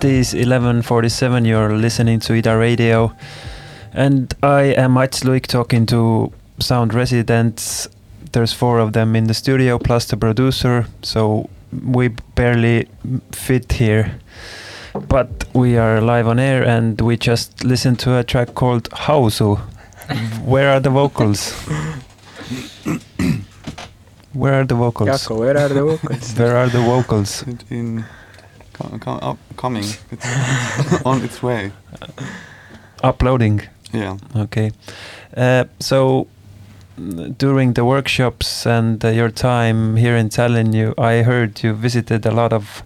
It 0.00 0.06
is 0.06 0.32
11:47. 0.32 1.44
You're 1.44 1.76
listening 1.76 2.20
to 2.20 2.32
Ida 2.32 2.56
Radio, 2.56 3.12
and 3.92 4.32
I 4.42 4.62
am 4.82 4.94
Mats 4.94 5.24
Luik 5.24 5.46
talking 5.46 5.84
to 5.86 6.32
sound 6.58 6.94
residents. 6.94 7.86
There's 8.32 8.54
four 8.54 8.78
of 8.78 8.94
them 8.94 9.14
in 9.14 9.24
the 9.24 9.34
studio 9.34 9.78
plus 9.78 10.06
the 10.06 10.16
producer, 10.16 10.86
so 11.02 11.50
we 11.84 12.08
barely 12.34 12.88
fit 13.32 13.74
here. 13.74 14.12
But 15.06 15.44
we 15.52 15.76
are 15.76 16.00
live 16.00 16.26
on 16.28 16.38
air, 16.38 16.62
and 16.62 16.98
we 16.98 17.18
just 17.18 17.62
listened 17.62 17.98
to 17.98 18.16
a 18.16 18.24
track 18.24 18.54
called 18.54 18.88
Hausu. 19.04 19.58
Where 20.46 20.70
are 20.70 20.80
the 20.80 20.88
vocals? 20.88 21.52
Where 24.32 24.60
are 24.60 24.64
the 24.64 24.76
vocals? 24.76 25.28
Where 25.28 25.58
are 25.58 25.68
the 25.68 25.82
vocals? 25.82 26.32
Where 26.38 26.56
are 26.56 26.70
the 26.70 26.80
vocals? 26.80 27.44
In 27.68 28.06
co- 28.80 28.98
co- 28.98 29.18
up, 29.30 29.38
coming. 29.56 29.84
It's 30.10 31.02
on 31.06 31.22
its 31.24 31.42
way. 31.42 31.72
Uploading. 33.02 33.62
Yeah. 33.92 34.16
Okay. 34.36 34.70
Uh, 35.36 35.64
so 35.80 36.26
during 37.38 37.72
the 37.74 37.84
workshops 37.84 38.66
and 38.66 39.04
uh, 39.04 39.08
your 39.08 39.30
time 39.30 39.96
here 39.96 40.16
in 40.16 40.28
Tallinn, 40.28 40.74
you 40.74 40.94
I 40.98 41.22
heard 41.22 41.62
you 41.62 41.72
visited 41.74 42.26
a 42.26 42.30
lot 42.30 42.52
of 42.52 42.82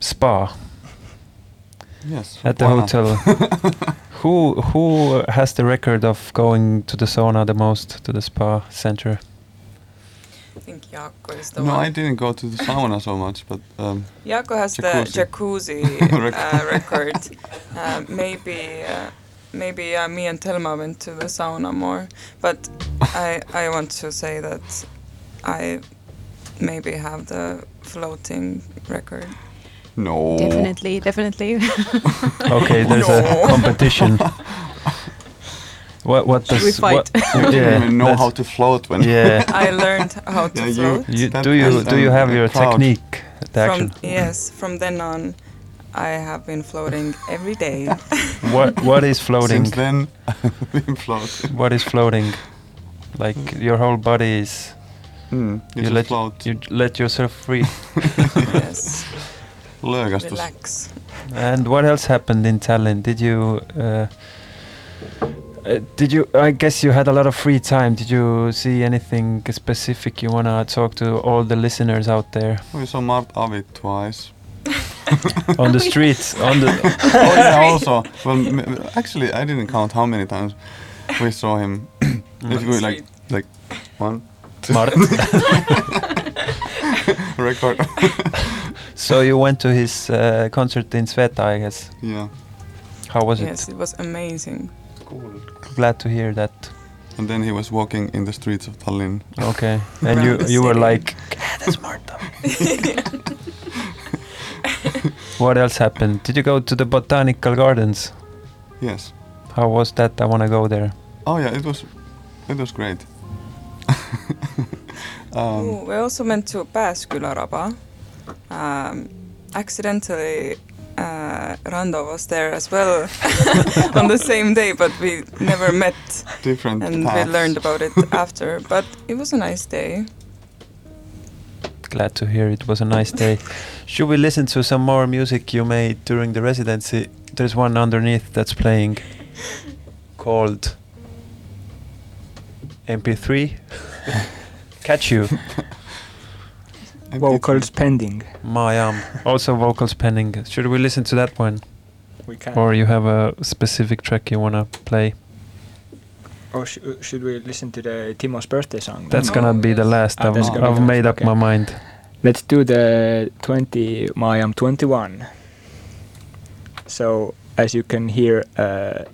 spa 0.00 0.54
Yes. 2.06 2.38
at 2.44 2.58
the 2.58 2.66
hotel. 2.68 3.16
who 4.22 4.60
who 4.72 5.22
has 5.28 5.52
the 5.54 5.64
record 5.64 6.04
of 6.04 6.32
going 6.34 6.82
to 6.84 6.96
the 6.96 7.06
sauna 7.06 7.44
the 7.46 7.54
most 7.54 8.04
to 8.04 8.12
the 8.12 8.20
spa 8.22 8.60
center? 8.70 9.18
I 10.58 10.60
think 10.60 10.84
Jaakko 10.92 11.38
is 11.38 11.50
the 11.50 11.60
No, 11.62 11.74
one. 11.76 11.86
I 11.86 11.90
didn't 11.90 12.16
go 12.16 12.32
to 12.32 12.46
the 12.46 12.58
sauna 12.64 13.00
so 13.00 13.16
much, 13.16 13.44
but 13.48 13.60
um, 13.78 14.04
Jaakko 14.26 14.56
has 14.56 14.76
Jacuzzi. 14.76 15.12
the 15.12 15.20
jacuzzi 15.20 16.00
Record. 16.00 16.34
uh, 16.44 16.66
record. 16.72 17.16
Uh, 17.76 18.02
maybe 18.08 18.82
uh, 18.82 19.10
maybe 19.52 19.94
uh, 19.94 20.08
me 20.08 20.26
and 20.26 20.40
Telma 20.40 20.76
went 20.76 20.98
to 21.00 21.12
the 21.14 21.26
sauna 21.26 21.72
more, 21.72 22.08
but 22.40 22.68
I 23.26 23.40
I 23.54 23.68
want 23.68 23.90
to 24.02 24.10
say 24.10 24.40
that 24.40 24.86
I 25.44 25.80
maybe 26.60 26.92
have 26.92 27.26
the 27.26 27.62
floating 27.82 28.62
record. 28.88 29.26
no. 29.96 30.36
Definitely, 30.38 31.00
definitely. 31.00 31.52
Okay, 32.58 32.80
there's 32.84 33.08
a 33.08 33.22
competition. 33.46 34.18
What 36.08 36.26
what 36.26 36.46
Should 36.46 36.54
does 36.60 36.64
we 36.64 36.72
fight? 36.72 37.10
What, 37.12 37.34
You 37.34 37.50
didn't 37.54 37.82
even 37.82 37.98
know 37.98 38.14
how 38.16 38.30
to 38.38 38.42
float 38.44 38.88
when. 38.90 39.02
Yeah. 39.16 39.44
I 39.64 39.70
learned 39.84 40.12
how 40.26 40.48
to 40.48 40.60
Yeah, 40.60 40.66
you- 40.66 40.74
float. 40.74 41.08
You, 41.20 41.28
do 41.46 41.52
you 41.52 41.84
do 41.84 41.96
you 42.04 42.10
have 42.10 42.30
your 42.38 42.48
crowd. 42.48 42.70
technique? 42.70 43.22
The. 43.52 43.66
From 43.68 43.90
yes, 44.02 44.50
from 44.60 44.78
then 44.78 45.00
on, 45.00 45.34
I 45.94 46.08
have 46.28 46.42
been 46.46 46.62
floating 46.62 47.14
every 47.30 47.54
day. 47.54 47.86
What 48.56 48.72
what 48.90 49.04
is 49.04 49.18
floating? 49.20 49.64
Since 49.64 49.76
then, 49.76 50.08
I've 50.28 50.72
been 50.72 50.96
floating. 50.96 51.56
What 51.60 51.72
is 51.72 51.82
floating? 51.84 52.32
Like 53.18 53.38
your 53.60 53.76
whole 53.76 53.96
body 53.98 54.40
is 54.42 54.74
Mm, 55.30 55.60
you, 55.76 55.82
You 55.82 55.90
let- 55.90 56.06
float. 56.06 56.46
you 56.46 56.54
let 56.70 56.98
yourself 56.98 57.32
free. 57.32 57.64
yes, 58.54 59.04
relax. 59.82 60.88
and 61.34 61.68
what 61.68 61.84
else 61.84 62.06
happened 62.08 62.46
in 62.46 62.58
Tallinn? 62.60 63.02
Did 63.02 63.20
you 63.20 63.60
uh, 63.78 64.06
uh, 65.68 65.80
did 65.96 66.12
you? 66.12 66.26
I 66.34 66.50
guess 66.52 66.82
you 66.84 66.92
had 66.92 67.08
a 67.08 67.12
lot 67.12 67.26
of 67.26 67.34
free 67.34 67.60
time. 67.60 67.94
Did 67.94 68.10
you 68.10 68.52
see 68.52 68.82
anything 68.82 69.42
specific 69.50 70.22
you 70.22 70.30
wanna 70.30 70.64
talk 70.64 70.94
to 70.96 71.18
all 71.26 71.44
the 71.44 71.56
listeners 71.56 72.08
out 72.08 72.32
there 72.32 72.58
We 72.74 72.86
saw 72.86 73.00
Mart 73.00 73.28
Avit 73.34 73.64
twice. 73.74 74.32
on 75.58 75.72
the 75.72 75.80
streets? 75.80 76.34
On 76.40 76.60
the 76.60 76.68
oh 77.14 77.34
yeah, 77.36 77.60
also. 77.62 78.02
Well, 78.24 78.36
m- 78.46 78.78
actually, 78.96 79.32
I 79.32 79.44
didn't 79.44 79.66
count 79.68 79.92
how 79.92 80.06
many 80.06 80.26
times 80.26 80.54
we 81.20 81.30
saw 81.30 81.56
him. 81.56 81.86
if 82.42 82.62
you 82.62 82.80
like, 82.80 83.04
like 83.30 83.46
one 83.98 84.20
Mart. 84.70 84.92
record. 87.38 87.78
so 88.94 89.20
you 89.20 89.38
went 89.38 89.60
to 89.60 89.72
his 89.72 90.10
uh, 90.10 90.48
concert 90.52 90.94
in 90.94 91.06
Sveta, 91.06 91.40
I 91.40 91.58
guess. 91.58 91.90
yeah. 92.02 92.28
How 93.08 93.24
was 93.24 93.40
Yes, 93.40 93.68
it? 93.68 93.72
it 93.72 93.76
was 93.78 93.94
amazing. 93.98 94.68
Glad 95.76 95.98
to 96.00 96.08
hear 96.08 96.32
that. 96.34 96.70
And 97.18 97.28
then 97.28 97.42
he 97.42 97.52
was 97.52 97.72
walking 97.72 98.08
in 98.14 98.24
the 98.24 98.32
streets 98.32 98.68
of 98.68 98.78
Tallinn. 98.78 99.20
Okay, 99.38 99.80
and 100.06 100.22
you 100.22 100.38
you 100.46 100.62
were 100.62 100.74
city. 100.74 100.80
like, 100.80 101.16
that's 101.58 101.80
Marta. 101.80 102.18
what 105.38 105.58
else 105.58 105.78
happened? 105.78 106.22
Did 106.22 106.36
you 106.36 106.42
go 106.42 106.60
to 106.60 106.76
the 106.76 106.84
botanical 106.84 107.54
gardens? 107.56 108.12
Yes. 108.80 109.12
How 109.52 109.68
was 109.68 109.92
that? 109.92 110.20
I 110.20 110.26
want 110.26 110.42
to 110.42 110.48
go 110.48 110.68
there. 110.68 110.92
Oh 111.26 111.38
yeah, 111.38 111.54
it 111.56 111.64
was, 111.64 111.84
it 112.48 112.56
was 112.56 112.72
great. 112.72 113.04
um, 115.32 115.64
Ooh, 115.64 115.84
we 115.84 115.94
also 115.96 116.24
went 116.24 116.46
to 116.48 116.64
Pääsküla 116.64 117.34
raba. 117.34 117.72
Um, 118.50 119.08
accidentally, 119.54 120.56
uh, 120.98 121.56
Rando 121.64 122.04
was 122.04 122.26
there 122.26 122.52
as 122.52 122.70
well 122.70 123.02
on 123.94 124.08
the 124.08 124.18
same 124.18 124.54
day, 124.54 124.72
but 124.72 124.92
we 125.00 125.22
never 125.40 125.72
met 125.72 125.94
different 126.42 126.82
and 126.82 127.04
we 127.04 127.24
learned 127.32 127.56
about 127.56 127.82
it 127.82 127.92
after. 128.12 128.60
But 128.68 128.84
it 129.06 129.14
was 129.14 129.32
a 129.32 129.36
nice 129.36 129.66
day. 129.66 130.06
Glad 131.82 132.14
to 132.16 132.26
hear 132.26 132.48
it 132.50 132.68
was 132.68 132.80
a 132.80 132.84
nice 132.84 133.12
day. 133.12 133.38
Should 133.86 134.08
we 134.08 134.16
listen 134.16 134.46
to 134.46 134.62
some 134.62 134.82
more 134.82 135.06
music 135.06 135.54
you 135.54 135.64
made 135.64 136.04
during 136.04 136.34
the 136.34 136.42
residency? 136.42 137.08
There's 137.34 137.56
one 137.56 137.76
underneath 137.78 138.32
that's 138.32 138.52
playing 138.52 138.98
called 140.18 140.76
MP3. 142.86 143.52
Catch 144.82 145.10
you, 145.10 145.28
And 145.30 145.67
vocals 147.12 147.70
pending. 147.70 148.22
Maajaam. 148.44 148.96
Also 149.24 149.54
vocals 149.54 149.94
pending. 149.94 150.44
Should 150.44 150.66
we 150.66 150.78
listen 150.78 151.04
to 151.04 151.14
that 151.16 151.38
one? 151.38 151.60
We 152.26 152.36
can. 152.36 152.56
Or 152.58 152.74
you 152.74 152.86
have 152.86 153.06
a 153.06 153.34
specific 153.42 154.02
track 154.02 154.30
you 154.30 154.38
wanna 154.40 154.66
play? 154.84 155.14
Or 156.52 156.66
sh- 156.66 156.78
should 157.00 157.22
we 157.22 157.38
listen 157.40 157.70
to 157.72 157.82
the 157.82 158.14
Timo's 158.18 158.46
birthday 158.46 158.80
song? 158.80 159.08
That's 159.10 159.30
Oh, 159.30 159.34
gonna 159.34 159.54
be 159.54 159.74
the 159.74 159.84
last. 159.84 160.18
Ah, 160.20 160.28
I've, 160.28 160.36
I've 160.36 160.74
be 160.74 160.80
the 160.80 160.80
made 160.80 161.06
up 161.06 161.16
okay. 161.18 161.24
my 161.24 161.34
mind. 161.34 161.74
Let's 162.22 162.42
do 162.42 162.64
the 162.64 163.30
20 163.42 164.08
I 164.16 164.38
am 164.38 164.52
21. 164.52 165.26
So, 166.86 167.34
as 167.56 167.74
you 167.74 167.82
can 167.82 168.08
hear, 168.08 168.44
uh, 168.56 169.04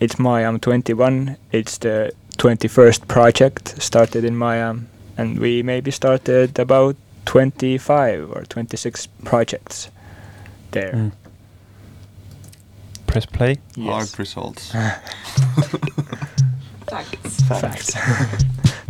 it's 0.00 0.14
Maajaam 0.16 0.60
21. 0.60 1.36
It's 1.52 1.78
the 1.78 2.12
21st 2.38 3.06
project 3.08 3.82
started 3.82 4.24
in 4.24 4.34
Maajaam, 4.36 4.86
and 5.16 5.38
we 5.38 5.62
maybe 5.62 5.90
started 5.90 6.58
about 6.58 6.96
25 7.28 8.30
or 8.30 8.42
26 8.44 9.06
projects 9.22 9.90
there. 10.70 10.92
Mm. 10.92 11.12
Press 13.06 13.26
play. 13.26 13.58
Hard 13.78 14.18
results. 14.18 14.72
Facts. 16.88 17.42
Facts. 17.42 17.90
Thank 17.94 18.72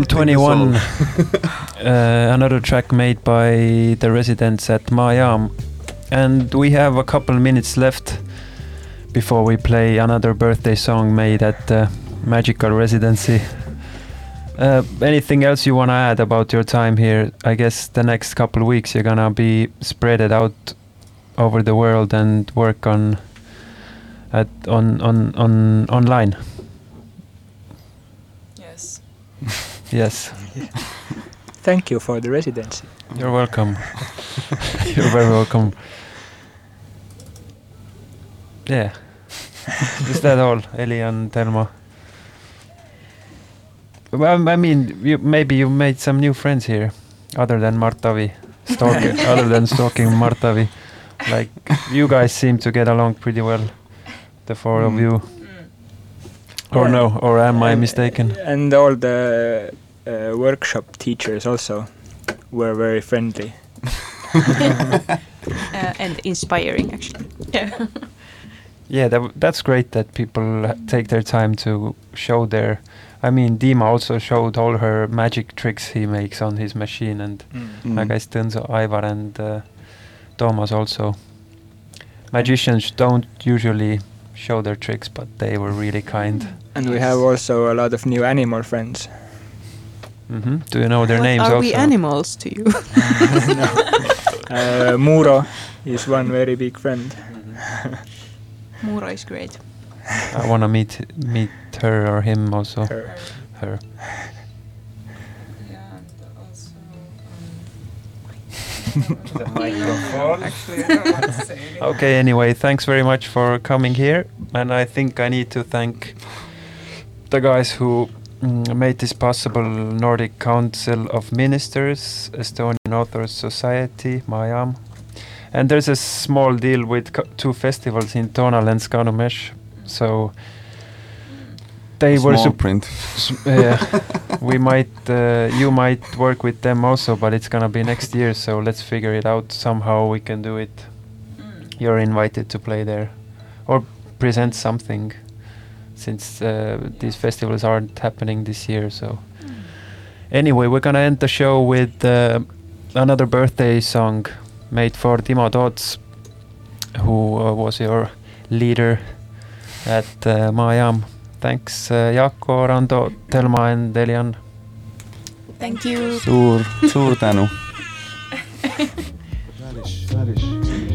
It's 0.00 0.08
21, 0.08 0.74
uh, 0.74 2.30
another 2.32 2.60
track 2.60 2.92
made 2.92 3.22
by 3.24 3.94
the 4.00 4.10
residents 4.10 4.70
at 4.70 4.86
Maajaam. 4.86 5.50
And 6.10 6.52
we 6.54 6.70
have 6.70 6.96
a 6.96 7.04
couple 7.04 7.34
minutes 7.34 7.76
left 7.76 8.18
before 9.12 9.44
we 9.44 9.58
play 9.58 9.98
another 9.98 10.32
birthday 10.32 10.76
song 10.76 11.14
made 11.14 11.42
at 11.42 11.66
the 11.66 11.90
Magical 12.24 12.70
Residency. 12.70 13.42
Uh, 14.56 14.82
anything 15.02 15.44
else 15.44 15.66
you 15.66 15.74
want 15.74 15.90
to 15.90 15.94
add 15.94 16.20
about 16.20 16.54
your 16.54 16.64
time 16.64 16.96
here? 16.96 17.30
I 17.44 17.54
guess 17.54 17.88
the 17.88 18.02
next 18.02 18.32
couple 18.32 18.64
weeks 18.64 18.94
you're 18.94 19.04
gonna 19.04 19.30
be 19.30 19.68
spreaded 19.80 20.30
out 20.30 20.72
over 21.36 21.62
the 21.62 21.74
world 21.74 22.14
and 22.14 22.50
work 22.54 22.86
on 22.86 23.18
at 24.32 24.48
on 24.68 25.02
on 25.02 25.34
on 25.34 25.86
online. 25.90 26.34
Yes. 28.56 29.02
Yes. 29.92 30.28
Thank 31.62 31.90
you 31.90 32.00
for 32.00 32.20
the 32.20 32.30
residency. 32.30 32.86
You're 33.16 33.30
welcome. 33.32 33.76
You're 34.86 35.10
very 35.10 35.30
welcome. 35.30 35.72
Yeah. 38.66 38.92
Is 40.10 40.20
that 40.22 40.38
all, 40.38 40.60
Eli 40.78 40.96
and 40.96 41.30
Telma? 41.32 41.68
Well, 44.10 44.48
I 44.48 44.56
mean, 44.56 44.98
you, 45.02 45.18
maybe 45.18 45.54
you 45.56 45.68
made 45.70 45.98
some 45.98 46.20
new 46.20 46.34
friends 46.34 46.66
here, 46.66 46.92
other 47.36 47.58
than 47.60 47.78
Mart 47.78 48.04
Avi, 48.04 48.32
stalking, 48.66 49.18
other 49.20 49.48
than 49.48 49.66
stalking 49.66 50.12
Mart 50.14 50.42
Avi. 50.44 50.68
Like 51.30 51.48
you 51.92 52.08
guys 52.08 52.32
seem 52.32 52.58
to 52.58 52.72
get 52.72 52.88
along 52.88 53.14
pretty 53.14 53.40
well, 53.40 53.70
the 54.46 54.54
four 54.54 54.82
of 54.82 54.92
Mm. 54.92 55.00
you. 55.00 55.22
Or 56.72 56.86
Yeah. 56.86 56.90
no? 56.92 57.18
Or 57.22 57.38
am 57.38 57.62
I 57.62 57.74
mistaken? 57.74 58.32
And 58.44 58.74
all 58.74 58.96
the 58.96 59.70
uh, 60.06 60.34
workshop 60.36 60.96
teachers 60.98 61.46
also 61.46 61.86
were 62.50 62.74
very 62.74 63.00
friendly. 63.00 63.52
uh, 64.34 65.16
and 65.98 66.18
inspiring 66.24 66.92
actually. 66.94 67.26
Yeah. 67.52 67.86
Yeah, 68.88 69.08
that, 69.08 69.16
w- 69.18 69.32
that's 69.36 69.62
great 69.62 69.92
that 69.92 70.12
people 70.14 70.70
take 70.86 71.08
their 71.08 71.22
time 71.22 71.54
to 71.56 71.94
show 72.14 72.44
their. 72.46 72.80
I 73.22 73.30
mean, 73.30 73.56
Dima 73.56 73.82
also 73.82 74.18
showed 74.18 74.58
all 74.58 74.78
her 74.78 75.08
magic 75.08 75.54
tricks 75.54 75.88
he 75.88 76.04
makes 76.06 76.42
on 76.42 76.56
his 76.58 76.74
machine, 76.74 77.20
and 77.20 77.42
Mm. 77.84 77.96
like 77.96 78.10
I 78.10 78.18
Stönso, 78.18 78.68
Ivar, 78.68 79.04
and 79.04 79.38
uh, 79.40 79.60
Thomas 80.36 80.72
also. 80.72 81.14
Magicians 82.32 82.90
don't 82.90 83.26
usually 83.44 84.00
show 84.34 84.62
their 84.62 84.76
tricks, 84.76 85.08
but 85.08 85.26
they 85.38 85.56
were 85.58 85.72
really 85.72 86.02
kind. 86.02 86.46
And 86.74 86.88
we 86.90 86.98
have 86.98 87.18
also 87.18 87.72
a 87.72 87.74
lot 87.74 87.92
of 87.94 88.04
new 88.06 88.24
animal 88.24 88.62
friends. 88.62 89.08
Hmm 90.32 90.56
Do 90.70 90.78
you 90.78 90.88
know 90.88 91.06
their 91.06 91.18
What 91.18 91.24
names 91.24 91.40
are 91.48 91.56
also? 91.56 91.60
we 91.60 91.74
animals 91.74 92.36
to 92.36 92.48
you? 92.48 92.64
Uh, 94.52 94.96
Muro 94.98 95.44
is 95.86 96.06
one 96.06 96.28
very 96.30 96.56
big 96.56 96.78
friend. 96.78 97.14
Muro 98.82 99.06
is 99.08 99.24
great. 99.24 99.56
I 100.36 100.46
wanna 100.46 100.68
meet 100.68 101.00
meet 101.16 101.48
her 101.80 102.06
or 102.06 102.20
him 102.22 102.52
also. 102.54 102.84
Her. 102.84 103.14
Her. 103.60 103.78
Yeah, 105.70 105.78
and 105.96 106.38
also. 106.38 106.70
The 109.38 109.44
Um, 109.46 109.54
microphone. 109.54 110.42
actually, 110.42 110.84
I 110.84 110.88
don't 110.88 111.04
know 111.20 111.26
to 111.26 111.32
say. 111.32 111.58
anymore. 111.70 111.88
Okay, 111.94 112.18
anyway, 112.18 112.52
thanks 112.54 112.84
very 112.84 113.02
much 113.02 113.26
for 113.28 113.58
coming 113.58 113.94
here. 113.94 114.26
And 114.54 114.70
I 114.72 114.84
think 114.84 115.18
I 115.18 115.28
need 115.30 115.50
to 115.50 115.62
thank 115.64 116.14
the 117.30 117.40
guys 117.40 117.72
who 117.80 118.08
made 118.42 118.98
this 118.98 119.12
possible 119.12 119.62
Nordic 119.62 120.38
Council 120.38 121.06
of 121.10 121.32
Ministers, 121.32 122.30
Estonian 122.34 122.92
Authors 122.92 123.30
Society, 123.30 124.22
Maajaam. 124.28 124.74
And 125.52 125.68
there's 125.68 125.88
a 125.88 125.96
small 125.96 126.56
deal 126.56 126.84
with 126.86 127.12
two 127.36 127.52
festivals 127.52 128.14
in 128.14 128.30
Tonal 128.30 128.68
and 128.68 128.80
Skanumesh. 128.80 129.50
So 129.84 130.32
they 131.98 132.14
were 132.18 132.34
Small 132.34 132.44
sup- 132.44 132.58
print. 132.58 132.88
yeah, 133.46 133.78
we 134.40 134.58
might 134.58 134.88
uh, 135.08 135.48
you 135.54 135.70
might 135.70 136.16
work 136.16 136.42
with 136.42 136.62
them 136.62 136.84
also, 136.84 137.14
but 137.16 137.32
it's 137.34 137.48
gonna 137.48 137.68
be 137.68 137.82
next 137.84 138.14
year. 138.14 138.34
So 138.34 138.58
let's 138.58 138.82
figure 138.82 139.14
it 139.14 139.26
out 139.26 139.52
somehow. 139.52 140.08
We 140.08 140.20
can 140.20 140.42
do 140.42 140.56
it 140.56 140.70
Mm. 141.38 141.80
you're 141.80 141.98
invited 141.98 142.48
to 142.50 142.58
play 142.58 142.82
there 142.84 143.10
or 143.66 143.84
present 144.18 144.54
something 144.54 145.12
since 146.02 146.42
uh, 146.42 146.78
these 147.00 147.16
festivals 147.16 147.64
aren't 147.64 147.98
happening 147.98 148.44
this 148.44 148.68
year 148.68 148.90
so 148.90 149.18
anyway 150.30 150.66
we're 150.66 150.80
gonna 150.80 150.98
end 150.98 151.18
the 151.20 151.28
show 151.28 151.62
with 151.62 152.04
uh, 152.04 152.40
another 152.94 153.26
birthday 153.26 153.80
song 153.80 154.26
made 154.70 154.96
for 154.96 155.18
Timo 155.18 155.50
Toots 155.50 155.98
who 157.00 157.38
uh, 157.38 157.52
was 157.54 157.80
your 157.80 158.10
leader 158.50 158.98
at 159.86 160.26
uh, 160.26 160.50
Maajaam 160.50 161.02
thanks 161.42 161.90
uh, 161.90 162.12
Jaakko, 162.14 162.68
Rando, 162.68 163.12
Telma 163.28 163.72
and 163.72 163.94
Delian. 163.94 164.36
Thank 165.58 165.84
you. 165.84 166.18
suur, 166.20 166.64
suur 166.88 167.16
tänu. 167.16 167.48
Kimchi. 170.34 170.88